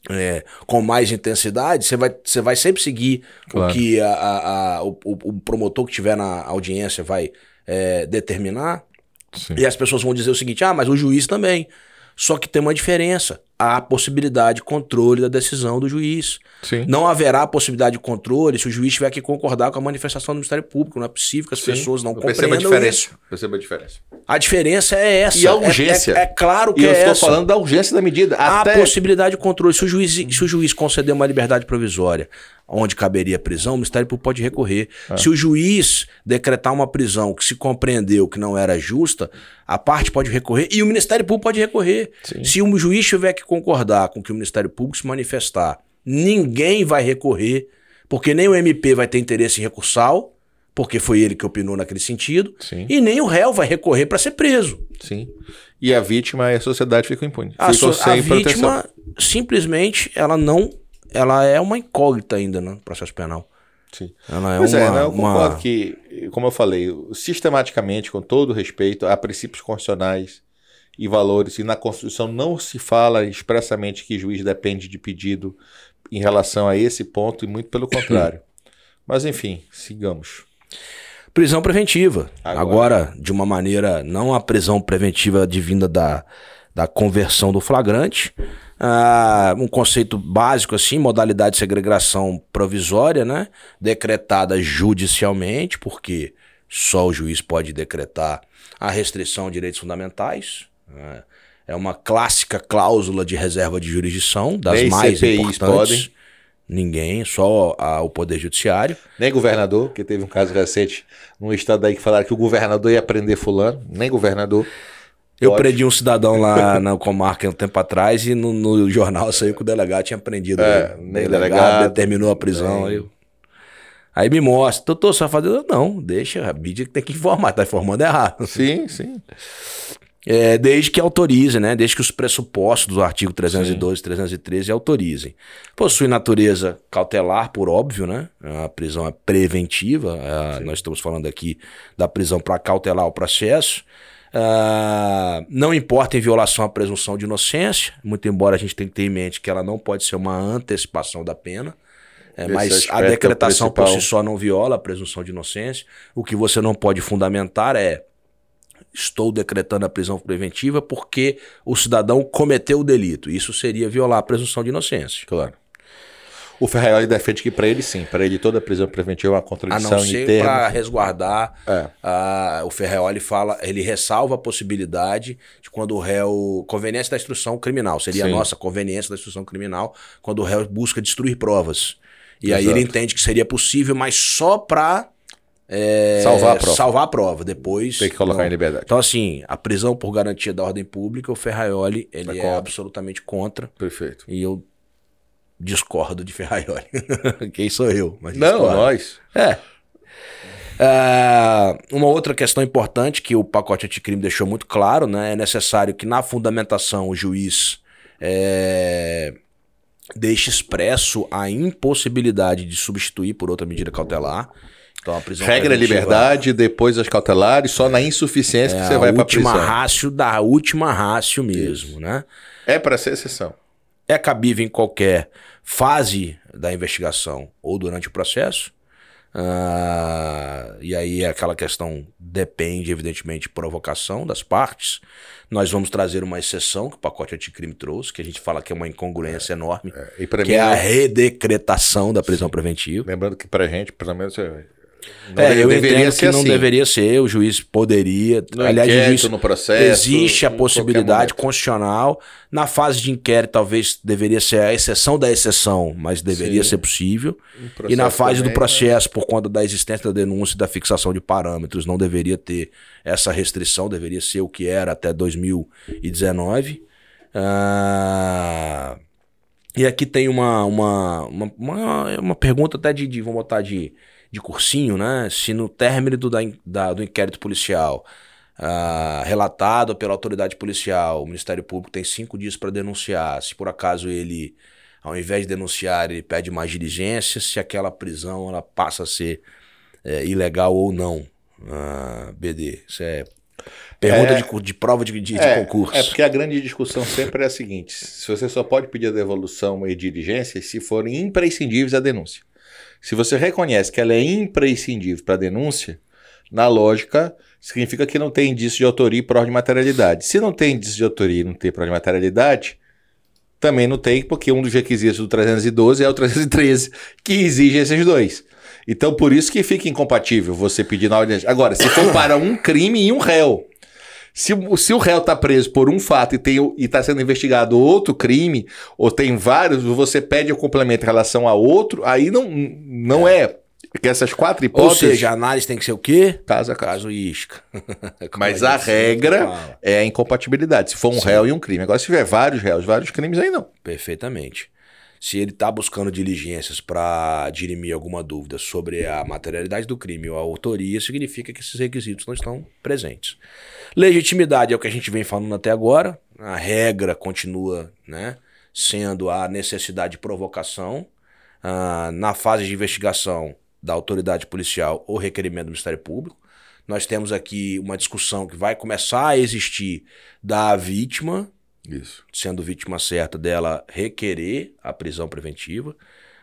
[0.09, 3.71] é, com mais intensidade, você vai, você vai sempre seguir claro.
[3.71, 7.31] o que a, a, a o, o, promotor que tiver na audiência vai
[7.67, 8.83] é, determinar.
[9.33, 9.55] Sim.
[9.59, 11.69] E as pessoas vão dizer o seguinte: ah, mas o juiz também.
[12.17, 13.41] Só que tem uma diferença.
[13.63, 16.39] A possibilidade de controle da decisão do juiz.
[16.63, 16.87] Sim.
[16.89, 20.39] Não haverá possibilidade de controle se o juiz tiver que concordar com a manifestação do
[20.39, 20.99] Ministério Público.
[20.99, 21.73] Não é possível que as Sim.
[21.73, 22.89] pessoas não Eu compreendam a diferença.
[22.89, 23.11] isso.
[23.29, 23.99] Perceba a diferença.
[24.27, 25.39] A diferença é essa.
[25.39, 26.13] E a urgência.
[26.13, 27.01] É, é, é claro que e é essa.
[27.01, 28.37] eu estou falando da urgência da medida.
[28.37, 28.75] Há Até...
[28.75, 29.75] a possibilidade de controle.
[29.75, 32.29] Se o, juiz, se o juiz conceder uma liberdade provisória
[32.71, 34.89] onde caberia prisão, o Ministério Público pode recorrer.
[35.09, 35.17] Ah.
[35.17, 39.29] Se o juiz decretar uma prisão que se compreendeu que não era justa,
[39.67, 42.13] a parte pode recorrer e o Ministério Público pode recorrer.
[42.23, 42.45] Sim.
[42.45, 47.03] Se o juiz tiver que concordar com que o Ministério Público se manifestar, ninguém vai
[47.03, 47.67] recorrer,
[48.09, 50.37] porque nem o MP vai ter interesse em recursal,
[50.73, 52.87] porque foi ele que opinou naquele sentido, Sim.
[52.89, 54.79] e nem o réu vai recorrer para ser preso.
[55.01, 55.29] Sim.
[55.83, 57.55] E a vítima e a sociedade ficam impunes.
[57.59, 60.71] A, so, a vítima simplesmente ela não
[61.13, 63.49] ela é uma incógnita ainda no processo penal.
[63.93, 64.13] Sim.
[64.29, 65.03] Ela é pois uma, é, né?
[65.03, 65.59] eu concordo uma...
[65.61, 65.99] que,
[66.31, 70.43] como eu falei, sistematicamente, com todo respeito, há princípios constitucionais
[70.99, 75.57] e valores, e na Constituição não se fala expressamente que juiz depende de pedido
[76.11, 78.41] em relação a esse ponto, e muito pelo contrário.
[79.07, 80.45] Mas enfim, sigamos.
[81.33, 82.31] Prisão preventiva.
[82.45, 82.61] Agora.
[82.61, 86.25] Agora, de uma maneira, não a prisão preventiva advinda da,
[86.75, 88.35] da conversão do flagrante,
[88.81, 93.49] ah, um conceito básico assim, modalidade de segregação provisória, né?
[93.79, 96.33] Decretada judicialmente, porque
[96.67, 98.41] só o juiz pode decretar
[98.79, 100.67] a restrição de direitos fundamentais.
[100.89, 101.23] Né?
[101.67, 105.59] É uma clássica cláusula de reserva de jurisdição, das Nem mais CPIs importantes.
[105.59, 106.21] Podem.
[106.67, 108.97] Ninguém, só a, o Poder Judiciário.
[109.19, 111.05] Nem governador, que teve um caso recente
[111.39, 114.65] num estado aí que falaram que o governador ia prender fulano, nem governador.
[115.41, 115.63] Eu Pode.
[115.63, 119.63] prendi um cidadão lá na comarca um tempo atrás e no, no jornal saiu que
[119.63, 121.09] o delegado tinha prendido é, ele.
[121.09, 122.85] O delegado, delegado determinou a prisão.
[122.85, 123.03] Aí,
[124.15, 125.65] aí me mostra, doutor, vai fazer?
[125.69, 128.45] Não, deixa, a mídia tem que informar, tá informando errado.
[128.47, 129.17] Sim, sim.
[130.27, 131.75] É, desde que autorize, né?
[131.75, 135.35] Desde que os pressupostos do artigo 312 e 313 autorizem.
[135.75, 138.29] Possui natureza cautelar, por óbvio, né?
[138.43, 140.19] A prisão é preventiva.
[140.19, 141.59] É, nós estamos falando aqui
[141.97, 143.83] da prisão para cautelar o processo.
[144.33, 148.95] Uh, não importa em violação à presunção de inocência, muito embora a gente tenha que
[148.95, 151.75] ter em mente que ela não pode ser uma antecipação da pena.
[152.37, 155.85] É, mas a é decretação é por si só não viola a presunção de inocência.
[156.15, 158.05] O que você não pode fundamentar é
[158.95, 163.29] estou decretando a prisão preventiva porque o cidadão cometeu o delito.
[163.31, 165.27] Isso seria violar a presunção de inocência.
[165.27, 165.55] Claro.
[166.61, 169.93] O Ferraioli defende que para ele sim, para ele toda prisão preventiva é uma contradição
[169.93, 171.55] a não ser para resguardar.
[171.67, 171.89] É.
[172.63, 177.59] Uh, o Ferraioli fala, ele ressalva a possibilidade de quando o réu conveniência da instrução
[177.59, 178.31] criminal, seria sim.
[178.31, 181.97] a nossa conveniência da instrução criminal, quando o réu busca destruir provas.
[182.43, 182.61] E Exato.
[182.61, 185.09] aí ele entende que seria possível, mas só para
[185.67, 186.77] é, salvar a prova.
[186.77, 187.45] Salvar a prova.
[187.45, 187.99] Depois.
[187.99, 188.47] Tem que colocar não.
[188.47, 188.85] em liberdade.
[188.85, 193.23] Então, assim, a prisão por garantia da ordem pública, o Ferraioli, ele é, é absolutamente
[193.23, 193.69] contra.
[193.79, 194.25] Perfeito.
[194.27, 194.63] E eu
[195.61, 196.87] discordo de Ferraioli.
[197.53, 198.19] Quem sou eu?
[198.21, 198.77] Mas Não, discordo.
[198.77, 199.19] nós.
[199.35, 199.59] É.
[200.81, 205.33] Uh, uma outra questão importante que o pacote anticrime deixou muito claro, né?
[205.33, 207.81] É necessário que na fundamentação o juiz
[208.19, 209.35] é,
[210.17, 214.49] deixe expresso a impossibilidade de substituir por outra medida cautelar.
[215.03, 218.99] Então, a prisão Regra preventiva, liberdade, depois as cautelares, só na insuficiência é que você
[218.99, 219.51] vai para prisão.
[219.51, 222.01] última rácio da última rácio mesmo, Isso.
[222.01, 222.25] né?
[222.67, 223.55] É para ser exceção.
[224.07, 225.31] É cabível em qualquer
[225.71, 228.73] fase da investigação ou durante o processo.
[229.33, 235.01] Uh, e aí aquela questão depende, evidentemente, de provocação das partes.
[235.49, 238.73] Nós vamos trazer uma exceção que o pacote anticrime trouxe, que a gente fala que
[238.73, 242.53] é uma incongruência é, enorme, é, que é a redecretação da prisão sim.
[242.53, 243.09] preventiva.
[243.09, 244.37] Lembrando que para a gente, pelo menos,
[245.35, 246.49] Não é, eu deveria ser que não assim.
[246.49, 248.45] deveria ser, o juiz poderia.
[248.55, 250.09] No aliás, inquérito, juiz, no processo.
[250.09, 252.21] Existe a possibilidade constitucional.
[252.51, 256.71] Na fase de inquérito, talvez deveria ser a exceção da exceção, mas deveria Sim.
[256.71, 257.39] ser possível.
[257.89, 259.13] E na fase também, do processo, né?
[259.15, 262.71] por conta da existência da denúncia e da fixação de parâmetros, não deveria ter
[263.05, 266.83] essa restrição, deveria ser o que era até 2019.
[267.33, 268.99] Ah,
[269.77, 273.93] e aqui tem uma, uma, uma, uma, uma pergunta até de, de, vamos botar de
[274.31, 275.29] de cursinho, né?
[275.31, 276.31] Se no término do,
[276.65, 278.05] da, do inquérito policial
[278.59, 283.43] uh, relatado pela autoridade policial, o Ministério Público tem cinco dias para denunciar.
[283.43, 284.55] Se por acaso ele,
[285.03, 289.41] ao invés de denunciar, ele pede mais diligência, se aquela prisão ela passa a ser
[290.05, 291.27] é, ilegal ou não.
[291.69, 293.25] Ah, BD, isso é
[293.99, 295.95] Pergunta é, de, de, prova de, de, é, de, concurso.
[295.95, 299.11] É porque a grande discussão sempre é a seguinte: se você só pode pedir a
[299.11, 302.43] devolução e diligência se forem imprescindíveis a denúncia.
[303.01, 305.99] Se você reconhece que ela é imprescindível para a denúncia,
[306.51, 310.27] na lógica, significa que não tem indício de autoria e prova de materialidade.
[310.27, 312.79] Se não tem indício de autoria e não tem prova de materialidade,
[313.61, 316.91] também não tem, porque um dos requisitos do 312 é o 313,
[317.23, 318.45] que exige esses dois.
[318.89, 321.49] Então, por isso que fica incompatível você pedir na audiência.
[321.49, 323.70] Agora, se for para um crime e um réu,
[324.33, 328.67] se, se o réu está preso por um fato e está sendo investigado outro crime,
[328.97, 333.43] ou tem vários, você pede o complemento em relação a outro, aí não, não é.
[333.43, 333.57] é.
[333.93, 335.03] Porque essas quatro hipóteses.
[335.03, 336.39] Ou seja, a análise tem que ser o quê?
[336.47, 336.91] Caso a caso.
[336.91, 337.61] Caso isca.
[338.39, 340.91] Mas a regra é a incompatibilidade.
[340.91, 341.27] Se for um Sim.
[341.27, 341.83] réu e um crime.
[341.83, 343.67] Agora, se tiver vários réus, vários crimes, aí não.
[343.83, 344.71] Perfeitamente.
[345.21, 350.39] Se ele está buscando diligências para dirimir alguma dúvida sobre a materialidade do crime ou
[350.39, 353.37] a autoria, significa que esses requisitos não estão presentes.
[353.95, 356.19] Legitimidade é o que a gente vem falando até agora.
[356.39, 358.39] A regra continua né,
[358.73, 361.07] sendo a necessidade de provocação.
[361.63, 366.39] Ah, na fase de investigação da autoridade policial ou requerimento do Ministério Público.
[366.89, 370.05] Nós temos aqui uma discussão que vai começar a existir
[370.43, 371.51] da vítima,
[371.89, 372.25] isso.
[372.33, 375.97] Sendo vítima certa dela requerer a prisão preventiva,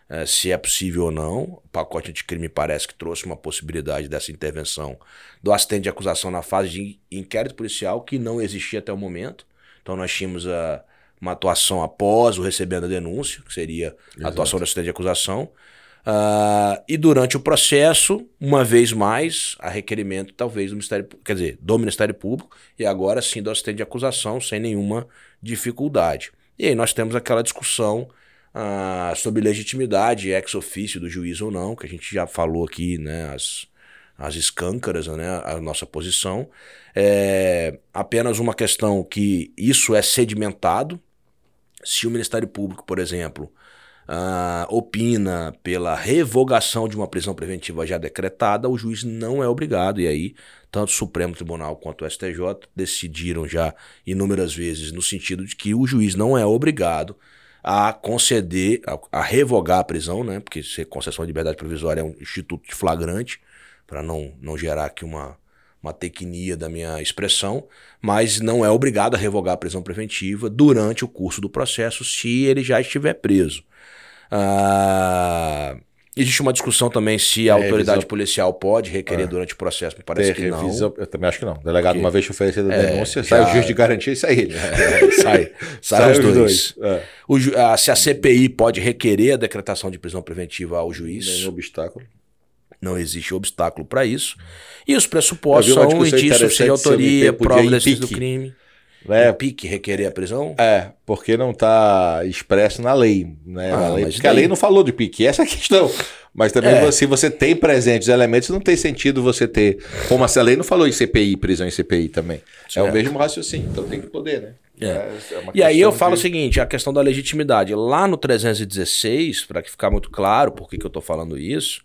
[0.09, 1.43] é, se é possível ou não.
[1.43, 4.97] O pacote anticrime parece que trouxe uma possibilidade dessa intervenção
[5.43, 9.45] do assistente de acusação na fase de inquérito policial, que não existia até o momento.
[9.81, 10.83] Então nós tínhamos a,
[11.19, 15.49] uma atuação após o recebendo a denúncia, que seria a atuação do assistente de acusação.
[16.07, 21.57] Uh, e durante o processo, uma vez mais, a requerimento talvez do Ministério quer dizer,
[21.59, 25.05] do Ministério Público e agora sim do assistente de acusação, sem nenhuma
[25.43, 26.31] dificuldade.
[26.57, 28.07] E aí nós temos aquela discussão
[28.55, 32.97] uh, sobre legitimidade ex ofício do juiz ou não, que a gente já falou aqui,
[32.97, 33.67] né, as,
[34.17, 36.49] as escâncaras, né, a nossa posição.
[36.95, 41.01] É apenas uma questão que isso é sedimentado.
[41.83, 43.51] Se o Ministério Público, por exemplo,
[44.07, 49.99] uh, opina pela revogação de uma prisão preventiva já decretada, o juiz não é obrigado.
[49.99, 50.35] E aí,
[50.71, 53.73] tanto o Supremo Tribunal quanto o STJ decidiram já
[54.05, 57.15] inúmeras vezes no sentido de que o juiz não é obrigado
[57.63, 60.39] a conceder, a, a revogar a prisão, né?
[60.39, 63.41] Porque ser concessão de liberdade provisória é um instituto de flagrante,
[63.85, 65.37] para não, não gerar aqui uma,
[65.81, 67.67] uma tecnia da minha expressão,
[68.01, 72.43] mas não é obrigado a revogar a prisão preventiva durante o curso do processo se
[72.43, 73.63] ele já estiver preso.
[74.29, 75.75] Ah,
[76.15, 78.07] existe uma discussão também se a é, autoridade revisão...
[78.07, 79.29] policial pode requerer ah.
[79.29, 80.89] durante o processo, me parece que revisão...
[80.89, 81.03] não.
[81.03, 81.53] Eu também acho que não.
[81.53, 82.05] O delegado, Porque...
[82.05, 83.29] uma vez oferecido a é, denúncia, já...
[83.29, 84.47] sai o juiz de garantia e sai.
[84.51, 85.51] É, sai,
[85.81, 86.35] sai, sai os dois.
[86.35, 86.75] dois.
[86.81, 87.03] É.
[87.27, 91.27] O, a, se a CPI pode requerer a decretação de prisão preventiva ao juiz.
[91.27, 92.05] Nenhum obstáculo.
[92.81, 94.35] Não existe obstáculo para isso.
[94.87, 98.53] E os pressupostos são indícios de autoria, prova do crime.
[99.05, 99.29] Né?
[99.29, 100.55] O pique requerer a prisão?
[100.57, 103.27] É, porque não está expresso na lei.
[103.45, 103.71] Né?
[103.71, 104.31] Ah, lei porque daí...
[104.31, 105.89] a lei não falou de pique, essa é a questão.
[106.33, 106.91] Mas também é.
[106.91, 109.83] se você tem presentes elementos, não tem sentido você ter.
[110.07, 112.41] Como a lei não falou em CPI, prisão em CPI também.
[112.69, 112.85] Certo.
[112.85, 114.53] É o mesmo raciocínio, então tem que poder, né?
[114.79, 114.85] É.
[114.85, 114.89] É,
[115.31, 116.19] é e aí eu falo de...
[116.19, 117.73] o seguinte, a questão da legitimidade.
[117.73, 121.81] Lá no 316, para que ficar muito claro por que, que eu estou falando isso,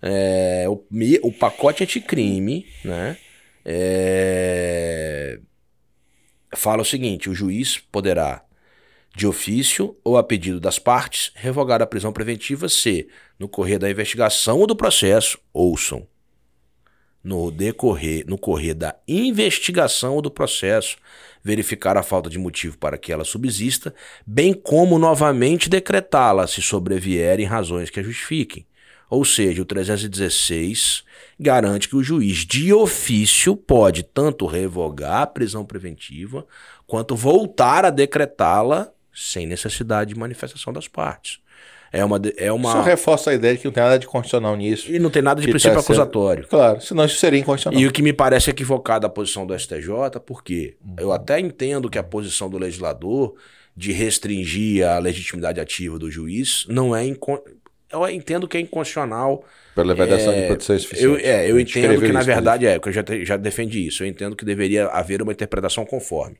[0.00, 0.82] é, o,
[1.22, 3.16] o pacote anticrime, né?
[3.64, 5.38] É,
[6.54, 8.42] fala o seguinte: o juiz poderá,
[9.14, 13.90] de ofício ou a pedido das partes, revogar a prisão preventiva se, no correr da
[13.90, 16.06] investigação ou do processo, ouçam.
[17.22, 20.96] No decorrer, no correr da investigação ou do processo,
[21.44, 23.94] verificar a falta de motivo para que ela subsista,
[24.26, 28.66] bem como novamente decretá-la se sobrevierem razões que a justifiquem.
[29.10, 31.02] Ou seja, o 316
[31.38, 36.46] garante que o juiz de ofício pode tanto revogar a prisão preventiva
[36.86, 41.40] quanto voltar a decretá-la sem necessidade de manifestação das partes.
[41.92, 42.70] É uma, é uma...
[42.70, 44.90] Só reforça a ideia de que não tem nada de constitucional nisso.
[44.90, 46.44] E não tem nada de princípio tá acusatório.
[46.44, 46.50] Sendo...
[46.50, 47.82] Claro, senão isso seria inconstitucional.
[47.82, 50.94] E o que me parece equivocado a posição do STJ, porque uhum.
[50.98, 53.34] eu até entendo que a posição do legislador
[53.76, 57.04] de restringir a legitimidade ativa do juiz não é.
[57.04, 57.42] Inco...
[57.92, 59.44] Eu entendo que é inconstitucional.
[59.74, 62.92] Pela vedação é, de produção Eu, é, eu entendo que, na verdade, é, que eu
[62.92, 64.04] já, já defendi isso.
[64.04, 66.36] Eu entendo que deveria haver uma interpretação conforme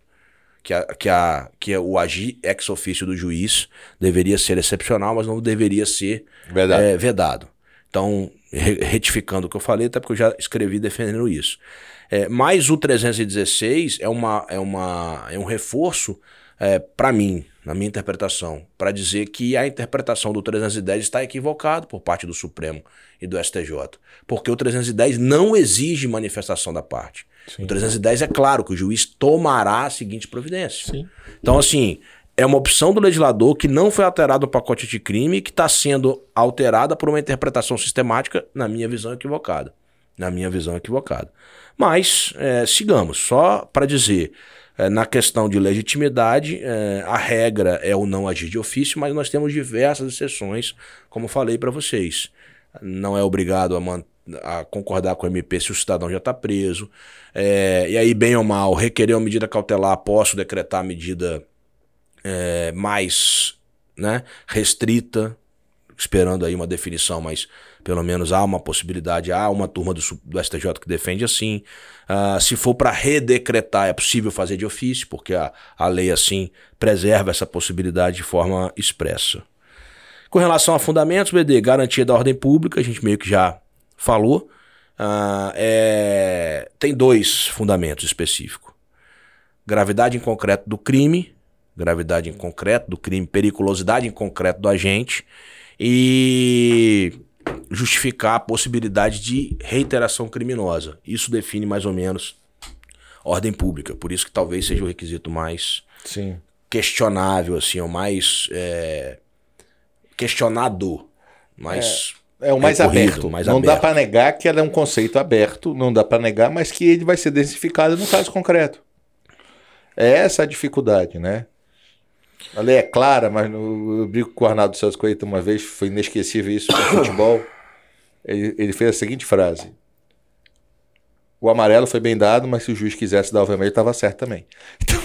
[0.63, 5.27] que, a, que, a, que o agir ex ofício do juiz deveria ser excepcional, mas
[5.27, 6.83] não deveria ser vedado.
[6.83, 7.49] É, vedado.
[7.89, 11.59] Então, re, retificando o que eu falei, até porque eu já escrevi defendendo isso.
[12.11, 16.19] É, mas o 316 é, uma, é, uma, é um reforço
[16.59, 21.87] é, para mim, na minha interpretação, para dizer que a interpretação do 310 está equivocada
[21.87, 22.83] por parte do Supremo
[23.21, 23.99] e do STJ.
[24.27, 27.27] Porque o 310 não exige manifestação da parte.
[27.47, 27.65] Sim.
[27.65, 30.93] O 310 é claro que o juiz tomará a seguinte providência.
[30.93, 31.07] Sim.
[31.41, 32.01] Então, assim,
[32.37, 35.51] é uma opção do legislador que não foi alterado o pacote de crime e que
[35.51, 39.75] está sendo alterada por uma interpretação sistemática, na minha visão, equivocada.
[40.21, 41.33] Na minha visão, equivocada.
[41.77, 44.33] Mas, é, sigamos, só para dizer.
[44.79, 49.15] É, na questão de legitimidade, é, a regra é o não agir de ofício, mas
[49.15, 50.75] nós temos diversas exceções,
[51.11, 52.31] como falei para vocês.
[52.81, 53.81] Não é obrigado a
[54.43, 56.91] a concordar com o MP se o cidadão já está preso.
[57.35, 61.45] É, e aí, bem ou mal, requerer uma medida cautelar, posso decretar a medida
[62.23, 63.59] é, mais
[63.97, 65.37] né, restrita,
[66.01, 67.47] esperando aí uma definição, mas
[67.85, 71.63] pelo menos há uma possibilidade, há uma turma do, do STJ que defende assim.
[72.09, 76.51] Uh, se for para redecretar, é possível fazer de ofício, porque a, a lei assim
[76.79, 79.43] preserva essa possibilidade de forma expressa.
[80.31, 83.61] Com relação a fundamentos, BD, garantia da ordem pública, a gente meio que já
[83.95, 84.49] falou,
[84.99, 88.73] uh, é, tem dois fundamentos específicos.
[89.67, 91.35] Gravidade em concreto do crime,
[91.77, 95.27] gravidade em concreto do crime, periculosidade em concreto do agente
[95.83, 97.15] e
[97.71, 100.99] justificar a possibilidade de reiteração criminosa.
[101.07, 102.37] Isso define mais ou menos
[103.25, 103.95] ordem pública.
[103.95, 106.37] Por isso que talvez seja o requisito mais Sim.
[106.69, 109.19] questionável, assim, ou mais é,
[110.19, 111.09] questionado,
[111.57, 112.21] mais é.
[112.43, 113.29] É o mais aberto.
[113.29, 113.75] Mais não aberto.
[113.75, 116.85] dá para negar que ela é um conceito aberto, não dá para negar, mas que
[116.85, 118.83] ele vai ser densificado no caso concreto.
[119.95, 121.47] É essa a dificuldade, né?
[122.57, 125.63] A lei é clara, mas no, eu brinco com o Arnaldo Celso Coelho uma vez,
[125.63, 127.41] foi inesquecível isso no futebol.
[128.25, 129.73] Ele, ele, fez a seguinte frase:
[131.41, 134.19] O amarelo foi bem dado, mas se o juiz quisesse dar o vermelho, estava certo
[134.19, 134.47] também.
[134.83, 135.01] Então,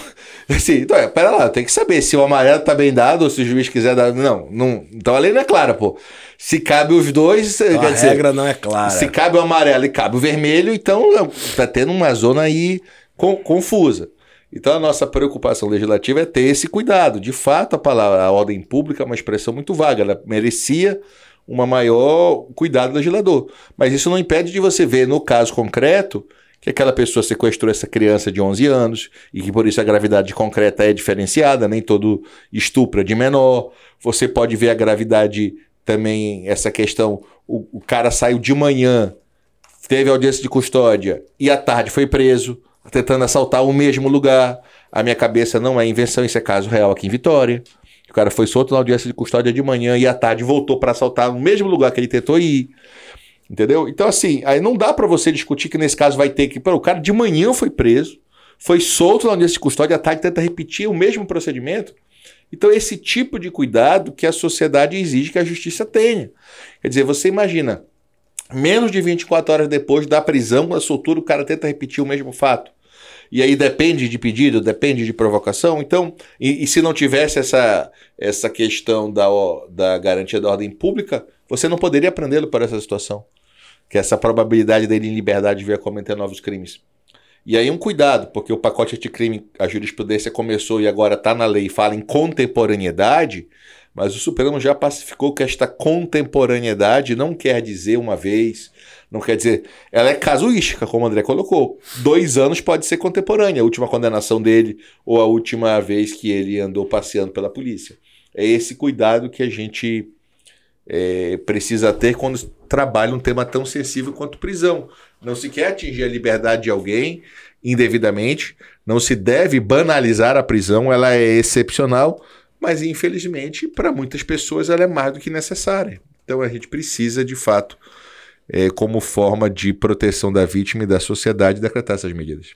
[0.49, 3.29] assim, então, é, pera lá, tem que saber se o amarelo tá bem dado ou
[3.29, 4.11] se o juiz quiser dar.
[4.11, 4.85] Não, não.
[4.91, 5.97] Então a lei não é clara, pô.
[6.37, 7.61] Se cabe os dois.
[7.61, 8.89] Então, a dizer, regra não é clara.
[8.89, 12.81] Se cabe o amarelo e cabe o vermelho, então tá tendo uma zona aí
[13.15, 14.09] confusa.
[14.51, 17.19] Então a nossa preocupação legislativa é ter esse cuidado.
[17.19, 20.99] De fato, a palavra a ordem pública é uma expressão muito vaga, ela merecia
[21.47, 23.51] uma maior cuidado do legislador.
[23.77, 26.25] Mas isso não impede de você ver no caso concreto
[26.59, 30.33] que aquela pessoa sequestrou essa criança de 11 anos e que por isso a gravidade
[30.33, 33.71] concreta é diferenciada, nem todo estupro é de menor.
[34.01, 35.53] Você pode ver a gravidade
[35.85, 39.13] também, essa questão, o, o cara saiu de manhã,
[39.87, 42.59] teve audiência de custódia e à tarde foi preso,
[42.91, 44.59] tentando assaltar o mesmo lugar.
[44.91, 47.63] A minha cabeça não é invenção, isso é caso real aqui em Vitória.
[48.09, 50.91] O cara foi solto na audiência de custódia de manhã e à tarde voltou para
[50.91, 52.69] assaltar no mesmo lugar que ele tentou ir.
[53.49, 53.87] Entendeu?
[53.87, 56.59] Então, assim, aí não dá para você discutir que nesse caso vai ter que.
[56.59, 58.19] Pô, o cara de manhã foi preso,
[58.57, 61.93] foi solto na audiência de custódia, à tarde tenta repetir o mesmo procedimento.
[62.51, 66.31] Então, esse tipo de cuidado que a sociedade exige que a justiça tenha.
[66.81, 67.83] Quer dizer, você imagina,
[68.53, 72.31] menos de 24 horas depois da prisão, da soltura, o cara tenta repetir o mesmo
[72.31, 72.71] fato.
[73.31, 75.81] E aí depende de pedido, depende de provocação.
[75.81, 79.27] Então, e, e se não tivesse essa, essa questão da,
[79.69, 83.25] da garantia da ordem pública, você não poderia prendê-lo por essa situação.
[83.89, 86.79] Que é essa probabilidade dele em liberdade vir a cometer novos crimes.
[87.45, 91.45] E aí um cuidado, porque o pacote anticrime, a jurisprudência começou e agora está na
[91.45, 93.47] lei, fala em contemporaneidade,
[93.93, 98.71] mas o Supremo já pacificou que esta contemporaneidade não quer dizer uma vez,
[99.11, 99.63] não quer dizer.
[99.91, 101.79] Ela é casuística, como o André colocou.
[101.97, 106.59] Dois anos pode ser contemporânea, a última condenação dele ou a última vez que ele
[106.59, 107.97] andou passeando pela polícia.
[108.33, 110.09] É esse cuidado que a gente
[110.87, 114.89] é, precisa ter quando trabalha um tema tão sensível quanto prisão.
[115.21, 117.23] Não se quer atingir a liberdade de alguém
[117.63, 122.23] indevidamente, não se deve banalizar a prisão, ela é excepcional,
[122.59, 125.99] mas infelizmente para muitas pessoas ela é mais do que necessária.
[126.23, 127.77] Então a gente precisa de fato,
[128.49, 132.55] é, como forma de proteção da vítima e da sociedade, decretar essas medidas.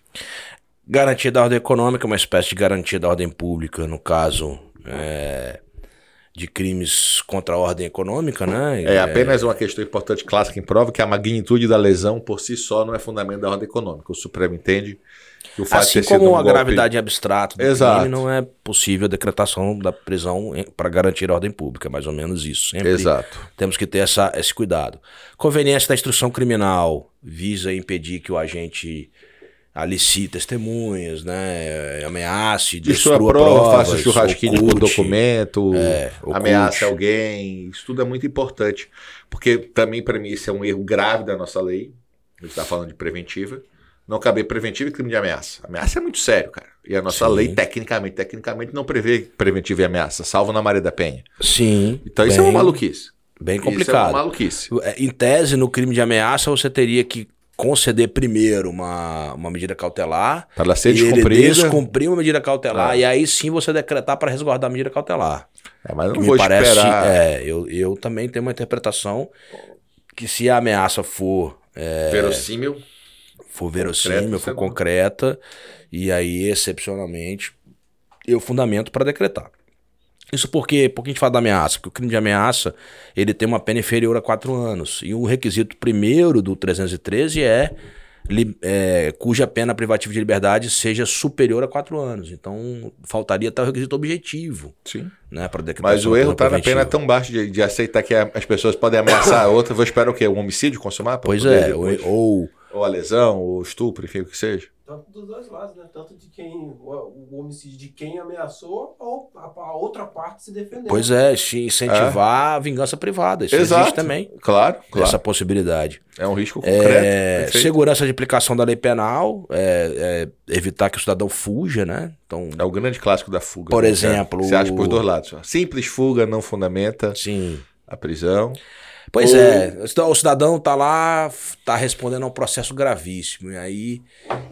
[0.87, 4.59] Garantia da ordem econômica, uma espécie de garantia da ordem pública, no caso.
[4.85, 5.59] É
[6.39, 8.81] de crimes contra a ordem econômica, né?
[8.83, 12.55] É apenas uma questão importante clássica em prova que a magnitude da lesão por si
[12.55, 14.09] só não é fundamento da ordem econômica.
[14.09, 14.97] O Supremo entende
[15.53, 16.53] que o fato assim de ter como sido um a golpe...
[16.53, 17.99] gravidade abstrata do Exato.
[17.99, 22.07] crime não é possível a decretação da prisão para garantir a ordem pública, é mais
[22.07, 22.69] ou menos isso.
[22.69, 23.37] Sempre Exato.
[23.57, 24.97] Temos que ter essa, esse cuidado.
[25.37, 29.11] Conveniência da instrução criminal visa impedir que o agente
[29.73, 32.03] alicie testemunhas, né?
[32.05, 37.69] Ameace, destrua prova, prova faça churrasquinho com documento, é, ameace alguém.
[37.69, 38.89] Isso tudo é muito importante.
[39.29, 41.93] Porque também, para mim, isso é um erro grave da nossa lei.
[42.39, 43.61] A gente está falando de preventiva.
[44.07, 45.61] Não caber preventiva e crime de ameaça.
[45.67, 46.67] Ameaça é muito sério, cara.
[46.83, 47.33] E a nossa Sim.
[47.35, 51.23] lei, tecnicamente, tecnicamente, não prevê preventiva e ameaça, salvo na Maria da Penha.
[51.39, 52.01] Sim.
[52.03, 53.11] Então bem, isso é uma maluquice.
[53.39, 53.81] Bem complicado.
[53.81, 54.69] Isso é uma maluquice.
[54.81, 57.27] É, em tese, no crime de ameaça, você teria que
[57.59, 60.47] conceder primeiro uma, uma medida cautelar.
[60.55, 61.41] Para ela ser descumprida.
[61.41, 62.91] Ele descumprir uma medida cautelar.
[62.91, 62.95] Ah.
[62.95, 65.49] E aí sim você decretar para resguardar a medida cautelar.
[65.85, 67.05] É, mas não vou parece, esperar.
[67.05, 69.29] É, eu, eu também tenho uma interpretação
[70.15, 71.59] que se a ameaça for.
[71.75, 72.81] É, verossímil.
[73.49, 75.37] For verossímil, for concreta.
[75.91, 77.51] E aí, excepcionalmente,
[78.25, 79.51] eu fundamento para decretar.
[80.31, 81.77] Isso porque, porque a gente fala da ameaça?
[81.77, 82.75] Porque o crime de ameaça
[83.15, 85.01] ele tem uma pena inferior a quatro anos.
[85.03, 87.71] E o requisito primeiro do 313 é,
[88.61, 92.31] é cuja pena privativa de liberdade seja superior a quatro anos.
[92.31, 94.73] Então, faltaria até o requisito objetivo.
[94.85, 95.09] Sim.
[95.31, 95.49] Né,
[95.81, 98.99] Mas o erro está na pena tão baixa de, de, aceitar que as pessoas podem
[98.99, 99.73] ameaçar a outra.
[99.73, 100.27] Vou esperar o quê?
[100.27, 101.17] Um homicídio consumar?
[101.17, 104.67] Pois é, ou, ou a lesão, ou estupro, enfim, o que seja.
[104.89, 105.85] Tanto dos dois lados, né?
[105.93, 110.51] Tanto de quem, o, o homicídio de quem ameaçou, ou a, a, outra parte se
[110.51, 110.87] defender.
[110.87, 112.55] Pois é, incentivar é.
[112.55, 113.45] a vingança privada.
[113.45, 113.81] Isso Exato.
[113.83, 114.31] existe também.
[114.41, 115.07] Claro, claro.
[115.07, 116.01] Essa possibilidade.
[116.17, 116.87] É um risco concreto.
[116.87, 122.11] É, segurança de aplicação da lei penal, é, é, evitar que o cidadão fuja, né?
[122.25, 123.69] Então, é o grande clássico da fuga.
[123.69, 123.89] Por né?
[123.89, 124.43] exemplo.
[124.43, 125.35] Você acha por dois lados.
[125.43, 127.59] Simples fuga não fundamenta Sim.
[127.87, 128.53] a prisão.
[129.11, 133.51] Pois é, o cidadão está lá, está respondendo a um processo gravíssimo.
[133.51, 134.01] E aí